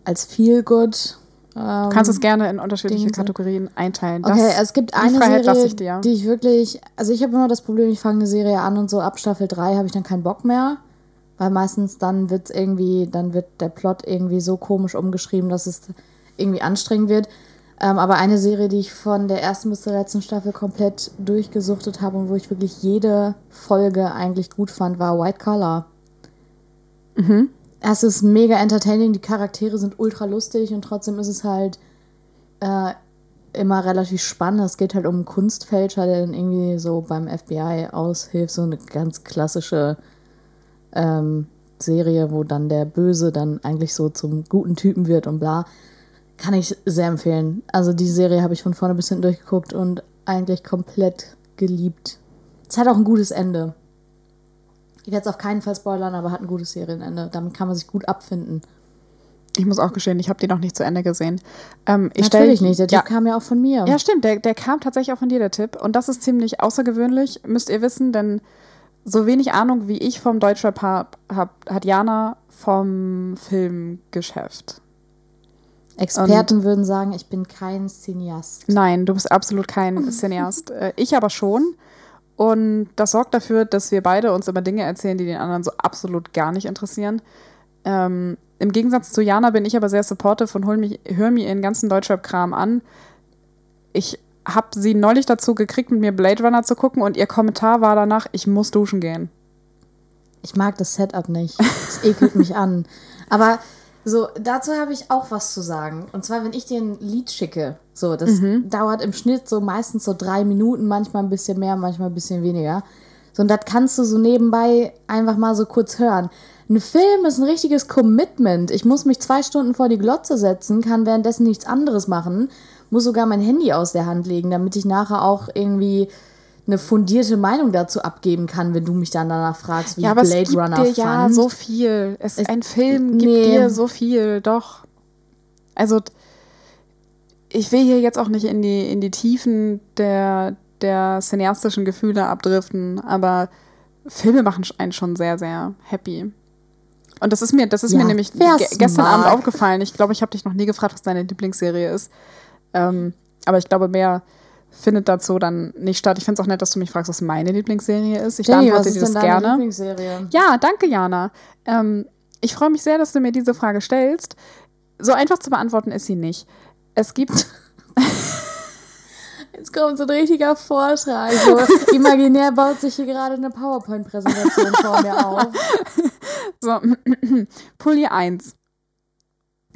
als 0.03 0.25
Feel 0.25 0.63
Good? 0.63 1.17
Ähm, 1.55 1.61
Du 1.83 1.89
kannst 1.89 2.09
es 2.09 2.19
gerne 2.19 2.49
in 2.49 2.59
unterschiedliche 2.59 3.05
Dinge. 3.07 3.11
Kategorien 3.11 3.69
einteilen. 3.75 4.23
Das- 4.23 4.31
Okay, 4.31 4.51
es 4.61 4.73
gibt 4.73 4.93
eine 4.93 5.17
Freiheit 5.17 5.43
Serie, 5.45 5.65
ich 5.65 5.75
dir. 5.75 6.01
die 6.03 6.13
ich 6.13 6.25
wirklich, 6.25 6.79
also 6.95 7.11
ich 7.13 7.21
habe 7.23 7.33
immer 7.33 7.47
das 7.47 7.61
Problem, 7.61 7.89
ich 7.89 7.99
fange 7.99 8.19
eine 8.19 8.27
Serie 8.27 8.59
an 8.61 8.77
und 8.77 8.89
so 8.89 9.01
ab 9.01 9.19
Staffel 9.19 9.47
3 9.47 9.75
habe 9.75 9.85
ich 9.85 9.91
dann 9.91 10.03
keinen 10.03 10.23
Bock 10.23 10.45
mehr, 10.45 10.77
weil 11.37 11.49
meistens 11.49 11.97
dann 11.97 12.29
wird 12.29 12.49
irgendwie, 12.49 13.07
dann 13.11 13.33
wird 13.33 13.47
der 13.59 13.69
Plot 13.69 14.03
irgendwie 14.07 14.39
so 14.39 14.55
komisch 14.57 14.95
umgeschrieben, 14.95 15.49
dass 15.49 15.65
es 15.67 15.81
irgendwie 16.37 16.61
anstrengend 16.61 17.09
wird. 17.09 17.27
Ähm, 17.79 17.97
aber 17.97 18.15
eine 18.15 18.37
Serie, 18.37 18.69
die 18.69 18.79
ich 18.79 18.93
von 18.93 19.27
der 19.27 19.41
ersten 19.41 19.69
bis 19.69 19.81
zur 19.81 19.93
letzten 19.93 20.21
Staffel 20.21 20.51
komplett 20.51 21.11
durchgesuchtet 21.17 22.01
habe 22.01 22.17
und 22.17 22.29
wo 22.29 22.35
ich 22.35 22.49
wirklich 22.49 22.83
jede 22.83 23.35
Folge 23.49 24.11
eigentlich 24.11 24.51
gut 24.51 24.69
fand, 24.69 24.99
war 24.99 25.19
White 25.19 25.39
Collar. 25.43 25.87
Es 27.79 28.03
ist 28.03 28.21
mega 28.21 28.57
entertaining, 28.57 29.13
die 29.13 29.19
Charaktere 29.19 29.79
sind 29.79 29.99
ultra 29.99 30.25
lustig 30.25 30.71
und 30.73 30.83
trotzdem 30.83 31.17
ist 31.17 31.27
es 31.27 31.43
halt 31.43 31.79
äh, 32.59 32.93
immer 33.53 33.83
relativ 33.83 34.21
spannend. 34.21 34.61
Es 34.61 34.77
geht 34.77 34.93
halt 34.93 35.07
um 35.07 35.15
einen 35.15 35.25
Kunstfälscher, 35.25 36.05
der 36.05 36.21
dann 36.21 36.33
irgendwie 36.33 36.77
so 36.77 37.01
beim 37.01 37.27
FBI 37.27 37.87
aushilft. 37.91 38.53
So 38.53 38.61
eine 38.61 38.77
ganz 38.77 39.23
klassische 39.23 39.97
ähm, 40.93 41.47
Serie, 41.79 42.31
wo 42.31 42.43
dann 42.43 42.69
der 42.69 42.85
Böse 42.85 43.31
dann 43.31 43.59
eigentlich 43.63 43.93
so 43.93 44.09
zum 44.09 44.43
guten 44.45 44.75
Typen 44.75 45.07
wird 45.07 45.27
und 45.27 45.39
bla. 45.39 45.65
Kann 46.41 46.55
ich 46.55 46.75
sehr 46.85 47.07
empfehlen. 47.07 47.61
Also 47.71 47.93
die 47.93 48.07
Serie 48.07 48.41
habe 48.41 48.55
ich 48.55 48.63
von 48.63 48.73
vorne 48.73 48.95
bis 48.95 49.09
hinten 49.09 49.21
durchgeguckt 49.21 49.73
und 49.73 50.03
eigentlich 50.25 50.63
komplett 50.63 51.35
geliebt. 51.55 52.17
Es 52.67 52.79
hat 52.79 52.87
auch 52.87 52.95
ein 52.97 53.03
gutes 53.03 53.29
Ende. 53.29 53.75
Ich 55.05 55.11
werde 55.11 55.21
es 55.21 55.27
auf 55.27 55.37
keinen 55.37 55.61
Fall 55.61 55.75
spoilern, 55.75 56.15
aber 56.15 56.31
hat 56.31 56.41
ein 56.41 56.47
gutes 56.47 56.71
Serienende. 56.71 57.29
Damit 57.31 57.53
kann 57.53 57.67
man 57.67 57.75
sich 57.75 57.85
gut 57.85 58.07
abfinden. 58.09 58.61
Ich 59.55 59.65
muss 59.67 59.77
auch 59.77 59.93
gestehen, 59.93 60.19
ich 60.19 60.29
habe 60.29 60.39
die 60.39 60.47
noch 60.47 60.57
nicht 60.57 60.75
zu 60.75 60.83
Ende 60.83 61.03
gesehen. 61.03 61.39
Ähm, 61.85 62.09
ich 62.15 62.25
stell- 62.25 62.41
Natürlich 62.41 62.61
nicht, 62.61 62.79
der 62.79 62.87
ja, 62.87 63.01
Tipp 63.01 63.09
kam 63.09 63.27
ja 63.27 63.37
auch 63.37 63.41
von 63.43 63.61
mir. 63.61 63.85
Ja, 63.87 63.99
stimmt. 63.99 64.23
Der, 64.23 64.37
der 64.37 64.55
kam 64.55 64.79
tatsächlich 64.79 65.13
auch 65.13 65.19
von 65.19 65.29
dir, 65.29 65.39
der 65.39 65.51
Tipp. 65.51 65.75
Und 65.79 65.95
das 65.95 66.09
ist 66.09 66.23
ziemlich 66.23 66.61
außergewöhnlich, 66.61 67.41
müsst 67.45 67.69
ihr 67.69 67.81
wissen, 67.83 68.13
denn 68.13 68.41
so 69.05 69.25
wenig 69.27 69.51
Ahnung 69.53 69.87
wie 69.87 69.97
ich 69.97 70.21
vom 70.21 70.39
Deutschrap 70.39 70.81
habe, 70.81 71.09
hab, 71.35 71.69
hat 71.69 71.85
Jana 71.85 72.37
vom 72.49 73.35
Filmgeschäft. 73.37 74.81
Experten 76.01 76.63
würden 76.63 76.83
sagen, 76.83 77.13
ich 77.13 77.27
bin 77.27 77.47
kein 77.47 77.87
Cineast. 77.87 78.65
Nein, 78.67 79.05
du 79.05 79.13
bist 79.13 79.31
absolut 79.31 79.67
kein 79.67 80.11
Cineast. 80.11 80.71
Äh, 80.71 80.93
ich 80.95 81.15
aber 81.15 81.29
schon. 81.29 81.75
Und 82.35 82.89
das 82.95 83.11
sorgt 83.11 83.33
dafür, 83.33 83.65
dass 83.65 83.91
wir 83.91 84.01
beide 84.01 84.33
uns 84.33 84.47
immer 84.47 84.61
Dinge 84.61 84.81
erzählen, 84.81 85.17
die 85.17 85.25
den 85.25 85.37
anderen 85.37 85.63
so 85.63 85.71
absolut 85.77 86.33
gar 86.33 86.51
nicht 86.51 86.65
interessieren. 86.65 87.21
Ähm, 87.85 88.37
Im 88.57 88.71
Gegensatz 88.71 89.11
zu 89.11 89.21
Jana 89.21 89.51
bin 89.51 89.65
ich 89.65 89.75
aber 89.75 89.89
sehr 89.89 90.03
supportive 90.03 90.57
und 90.57 90.65
hol 90.65 90.77
mich, 90.77 90.99
hör 91.05 91.29
mir 91.29 91.47
ihren 91.47 91.61
ganzen 91.61 91.87
Deutschrap-Kram 91.87 92.53
an. 92.53 92.81
Ich 93.93 94.17
habe 94.45 94.67
sie 94.71 94.95
neulich 94.95 95.27
dazu 95.27 95.53
gekriegt, 95.53 95.91
mit 95.91 95.99
mir 95.99 96.11
Blade 96.11 96.43
Runner 96.43 96.63
zu 96.63 96.75
gucken 96.75 97.03
und 97.03 97.15
ihr 97.15 97.27
Kommentar 97.27 97.81
war 97.81 97.95
danach, 97.95 98.25
ich 98.31 98.47
muss 98.47 98.71
duschen 98.71 99.01
gehen. 99.01 99.29
Ich 100.41 100.55
mag 100.55 100.77
das 100.77 100.95
Setup 100.95 101.29
nicht. 101.29 101.59
Es 101.59 102.03
ekelt 102.03 102.35
mich 102.35 102.55
an. 102.55 102.85
Aber 103.29 103.59
so, 104.03 104.27
dazu 104.39 104.73
habe 104.73 104.93
ich 104.93 105.11
auch 105.11 105.29
was 105.29 105.53
zu 105.53 105.61
sagen. 105.61 106.07
Und 106.11 106.25
zwar, 106.25 106.43
wenn 106.43 106.53
ich 106.53 106.65
dir 106.65 106.81
ein 106.81 106.99
Lied 106.99 107.31
schicke, 107.31 107.77
so, 107.93 108.15
das 108.15 108.31
dauert 108.69 109.01
im 109.01 109.13
Schnitt 109.13 109.47
so 109.47 109.61
meistens 109.61 110.05
so 110.05 110.15
drei 110.17 110.43
Minuten, 110.43 110.87
manchmal 110.87 111.23
ein 111.23 111.29
bisschen 111.29 111.59
mehr, 111.59 111.75
manchmal 111.75 112.09
ein 112.09 112.15
bisschen 112.15 112.43
weniger. 112.43 112.83
So, 113.33 113.43
und 113.43 113.47
das 113.47 113.59
kannst 113.65 113.97
du 113.97 114.03
so 114.03 114.17
nebenbei 114.17 114.93
einfach 115.07 115.37
mal 115.37 115.55
so 115.55 115.65
kurz 115.65 115.99
hören. 115.99 116.29
Ein 116.69 116.79
Film 116.79 117.25
ist 117.25 117.37
ein 117.37 117.43
richtiges 117.43 117.87
Commitment. 117.87 118.71
Ich 118.71 118.85
muss 118.85 119.05
mich 119.05 119.19
zwei 119.19 119.43
Stunden 119.43 119.73
vor 119.73 119.89
die 119.89 119.97
Glotze 119.97 120.37
setzen, 120.37 120.81
kann 120.81 121.05
währenddessen 121.05 121.43
nichts 121.43 121.65
anderes 121.65 122.07
machen, 122.07 122.49
muss 122.89 123.03
sogar 123.03 123.25
mein 123.25 123.41
Handy 123.41 123.73
aus 123.73 123.91
der 123.91 124.05
Hand 124.05 124.25
legen, 124.25 124.51
damit 124.51 124.75
ich 124.75 124.85
nachher 124.85 125.21
auch 125.21 125.49
irgendwie 125.53 126.07
eine 126.71 126.77
fundierte 126.79 127.37
Meinung 127.37 127.71
dazu 127.71 128.01
abgeben 128.01 128.47
kann, 128.47 128.73
wenn 128.73 128.85
du 128.85 128.93
mich 128.93 129.09
dann 129.11 129.29
danach 129.29 129.57
fragst, 129.57 129.97
wie 129.97 130.01
Ja, 130.01 130.11
aber 130.11 130.21
Blade 130.21 130.41
es 130.43 130.49
gibt 130.49 130.61
Runner 130.61 130.77
dir 130.77 130.85
fand. 130.85 130.97
ja 130.97 131.29
so 131.29 131.49
viel. 131.49 132.15
Es, 132.19 132.37
Es- 132.37 132.47
ein 132.49 132.63
Film 132.63 133.17
gibt 133.17 133.31
nee. 133.31 133.43
dir 133.51 133.69
so 133.69 133.87
viel, 133.87 134.41
doch. 134.41 134.85
Also 135.75 135.99
ich 137.49 137.71
will 137.71 137.83
hier 137.83 137.99
jetzt 137.99 138.17
auch 138.17 138.29
nicht 138.29 138.45
in 138.45 138.61
die, 138.61 138.89
in 138.91 139.01
die 139.01 139.11
Tiefen 139.11 139.81
der, 139.97 140.55
der 140.81 141.19
cineastischen 141.21 141.85
Gefühle 141.85 142.25
abdriften, 142.27 142.99
aber 143.01 143.49
Filme 144.07 144.41
machen 144.43 144.63
einen 144.77 144.91
schon 144.93 145.15
sehr, 145.15 145.37
sehr 145.37 145.73
happy. 145.83 146.31
Und 147.19 147.33
das 147.33 147.41
ist 147.41 147.53
mir, 147.53 147.67
das 147.67 147.83
ist 147.83 147.91
Ja, 147.91 147.99
mir 147.99 148.05
nämlich 148.05 148.31
ge 148.33 148.41
gestern 148.77 149.03
mag. 149.05 149.13
Abend 149.13 149.27
aufgefallen. 149.27 149.81
Ich 149.81 149.93
glaube, 149.93 150.13
ich 150.13 150.21
habe 150.21 150.31
dich 150.31 150.43
noch 150.45 150.53
nie 150.53 150.65
gefragt, 150.65 150.93
was 150.93 151.01
deine 151.03 151.21
Lieblingsserie 151.23 151.91
ist. 151.93 152.09
Ähm, 152.73 153.13
aber 153.45 153.57
ich 153.59 153.67
glaube, 153.69 153.87
mehr 153.89 154.23
findet 154.71 155.07
dazu 155.07 155.37
dann 155.37 155.73
nicht 155.77 155.99
statt. 155.99 156.17
Ich 156.17 156.25
finde 156.25 156.41
es 156.41 156.45
auch 156.45 156.47
nett, 156.47 156.61
dass 156.61 156.71
du 156.71 156.79
mich 156.79 156.89
fragst, 156.89 157.09
was 157.09 157.21
meine 157.21 157.51
Lieblingsserie 157.51 158.19
ist. 158.19 158.39
Ich 158.39 158.47
Jenny, 158.47 158.69
beantworte 158.69 158.93
dir 158.93 159.01
das 159.01 159.13
gerne. 159.13 159.49
Lieblingsserie? 159.49 160.27
Ja, 160.31 160.57
danke, 160.57 160.87
Jana. 160.87 161.31
Ähm, 161.65 162.07
ich 162.39 162.55
freue 162.55 162.69
mich 162.69 162.81
sehr, 162.81 162.97
dass 162.97 163.11
du 163.11 163.19
mir 163.19 163.31
diese 163.31 163.53
Frage 163.53 163.81
stellst. 163.81 164.35
So 164.97 165.13
einfach 165.13 165.39
zu 165.39 165.49
beantworten 165.49 165.91
ist 165.91 166.05
sie 166.05 166.15
nicht. 166.15 166.47
Es 166.95 167.13
gibt. 167.13 167.47
Jetzt 169.53 169.73
kommt 169.73 169.97
so 169.97 170.05
ein 170.05 170.09
richtiger 170.09 170.55
Vortrag. 170.55 171.33
So, 171.33 171.59
imaginär 171.93 172.51
baut 172.51 172.79
sich 172.79 172.95
hier 172.95 173.05
gerade 173.05 173.35
eine 173.35 173.49
PowerPoint-Präsentation 173.49 174.73
vor 174.81 175.01
mir 175.01 175.25
auf. 175.25 175.47
So, 176.63 176.79
Pulli 177.79 178.05
1. 178.05 178.55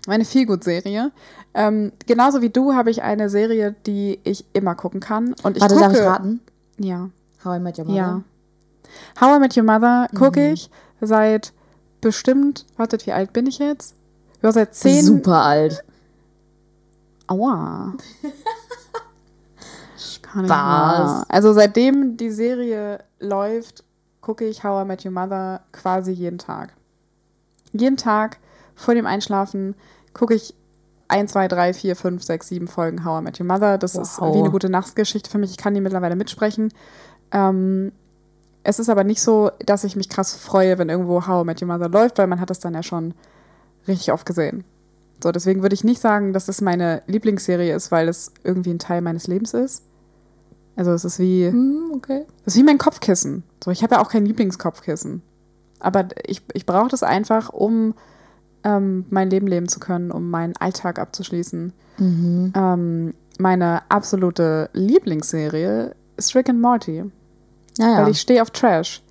Meine 0.05 0.23
Feelgood-Serie. 0.23 1.11
Ähm, 1.57 1.93
genauso 2.05 2.41
wie 2.41 2.49
du 2.49 2.73
habe 2.73 2.91
ich 2.91 3.01
eine 3.01 3.29
Serie, 3.29 3.75
die 3.85 4.19
ich 4.25 4.45
immer 4.53 4.75
gucken 4.75 4.99
kann. 4.99 5.33
Und 5.43 5.55
ich 5.55 5.61
Warte, 5.61 5.75
gucke, 5.75 5.87
darf 5.87 5.97
ich 5.97 6.05
raten? 6.05 6.41
Ja. 6.77 7.09
How 7.43 7.57
I 7.57 7.59
Met 7.59 7.79
Your 7.79 7.85
Mother? 7.85 7.97
Ja. 7.97 8.21
How 9.21 9.37
I 9.37 9.39
Met 9.39 9.55
Your 9.57 9.63
Mother 9.63 10.07
gucke 10.15 10.41
Mhm. 10.47 10.53
ich 10.53 10.69
seit 11.01 11.53
bestimmt, 12.01 12.65
wartet, 12.77 13.05
wie 13.07 13.13
alt 13.13 13.31
bin 13.33 13.47
ich 13.47 13.57
jetzt? 13.59 13.95
Ja, 14.41 14.51
seit 14.51 14.75
zehn. 14.75 15.03
Super 15.03 15.43
alt. 15.43 15.83
Aua. 17.27 17.93
Spaß. 19.97 21.25
Also 21.29 21.53
seitdem 21.53 22.17
die 22.17 22.29
Serie 22.31 22.99
läuft, 23.19 23.83
gucke 24.21 24.45
ich 24.45 24.63
How 24.63 24.83
I 24.83 24.87
Met 24.87 25.05
Your 25.05 25.11
Mother 25.11 25.61
quasi 25.71 26.11
jeden 26.11 26.37
Tag. 26.37 26.73
Jeden 27.71 27.97
Tag 27.97 28.37
vor 28.75 28.93
dem 28.93 29.05
Einschlafen 29.05 29.75
gucke 30.13 30.33
ich 30.33 30.53
1, 31.07 31.31
2, 31.31 31.47
3, 31.47 31.73
4, 31.73 31.95
5, 31.95 32.23
6, 32.23 32.47
7 32.47 32.67
Folgen 32.67 33.05
How 33.05 33.21
I 33.21 33.23
Met 33.23 33.39
Your 33.39 33.45
Mother. 33.45 33.77
Das 33.77 33.95
ist 33.95 34.19
Wow. 34.19 34.33
wie 34.35 34.39
eine 34.39 34.49
gute 34.51 34.69
Nachtgeschichte 34.69 35.29
für 35.29 35.37
mich. 35.37 35.51
Ich 35.51 35.57
kann 35.57 35.73
die 35.73 35.81
mittlerweile 35.81 36.15
mitsprechen. 36.15 36.71
Ähm, 37.31 37.91
es 38.63 38.79
ist 38.79 38.89
aber 38.89 39.03
nicht 39.03 39.21
so, 39.21 39.51
dass 39.65 39.83
ich 39.83 39.95
mich 39.95 40.09
krass 40.09 40.33
freue, 40.35 40.77
wenn 40.79 40.89
irgendwo 40.89 41.27
How 41.27 41.43
I 41.43 41.45
Met 41.45 41.61
Your 41.61 41.67
Mother 41.67 41.89
läuft, 41.89 42.17
weil 42.17 42.27
man 42.27 42.39
hat 42.39 42.49
das 42.49 42.59
dann 42.59 42.73
ja 42.73 42.81
schon 42.83 43.13
richtig 43.87 44.11
oft 44.11 44.25
gesehen. 44.25 44.63
So, 45.23 45.31
deswegen 45.31 45.61
würde 45.61 45.75
ich 45.75 45.83
nicht 45.83 46.01
sagen, 46.01 46.33
dass 46.33 46.47
es 46.47 46.59
meine 46.61 47.03
Lieblingsserie 47.07 47.73
ist, 47.75 47.91
weil 47.91 48.09
es 48.09 48.31
irgendwie 48.43 48.71
ein 48.71 48.79
Teil 48.79 49.01
meines 49.01 49.27
Lebens 49.27 49.53
ist. 49.53 49.83
Also 50.75 50.91
es 50.91 51.05
ist 51.05 51.19
wie, 51.19 51.47
Hm, 51.47 51.91
okay. 51.95 52.25
es 52.45 52.53
ist 52.55 52.59
wie 52.59 52.65
mein 52.65 52.77
Kopfkissen. 52.79 53.43
So, 53.63 53.71
ich 53.71 53.81
habe 53.83 53.95
ja 53.95 54.01
auch 54.01 54.09
kein 54.09 54.25
Lieblingskopfkissen. 54.25 55.21
Aber 55.79 56.07
ich, 56.25 56.41
ich 56.53 56.65
brauche 56.65 56.89
das 56.89 57.03
einfach, 57.03 57.49
um 57.49 57.93
ähm, 58.65 59.05
mein 59.09 59.29
Leben 59.29 59.47
leben 59.47 59.69
zu 59.69 59.79
können, 59.79 60.11
um 60.11 60.29
meinen 60.29 60.57
Alltag 60.57 60.99
abzuschließen. 60.99 61.71
Mhm. 61.99 62.53
Ähm, 62.55 63.13
meine 63.39 63.83
absolute 63.89 64.69
Lieblingsserie 64.73 65.95
ist 66.17 66.35
Rick 66.35 66.49
and 66.49 66.59
Morty. 66.59 67.03
Ja, 67.77 67.87
ja. 67.87 68.01
Weil 68.01 68.11
ich 68.11 68.19
stehe 68.19 68.41
auf 68.41 68.49
Trash. 68.49 69.01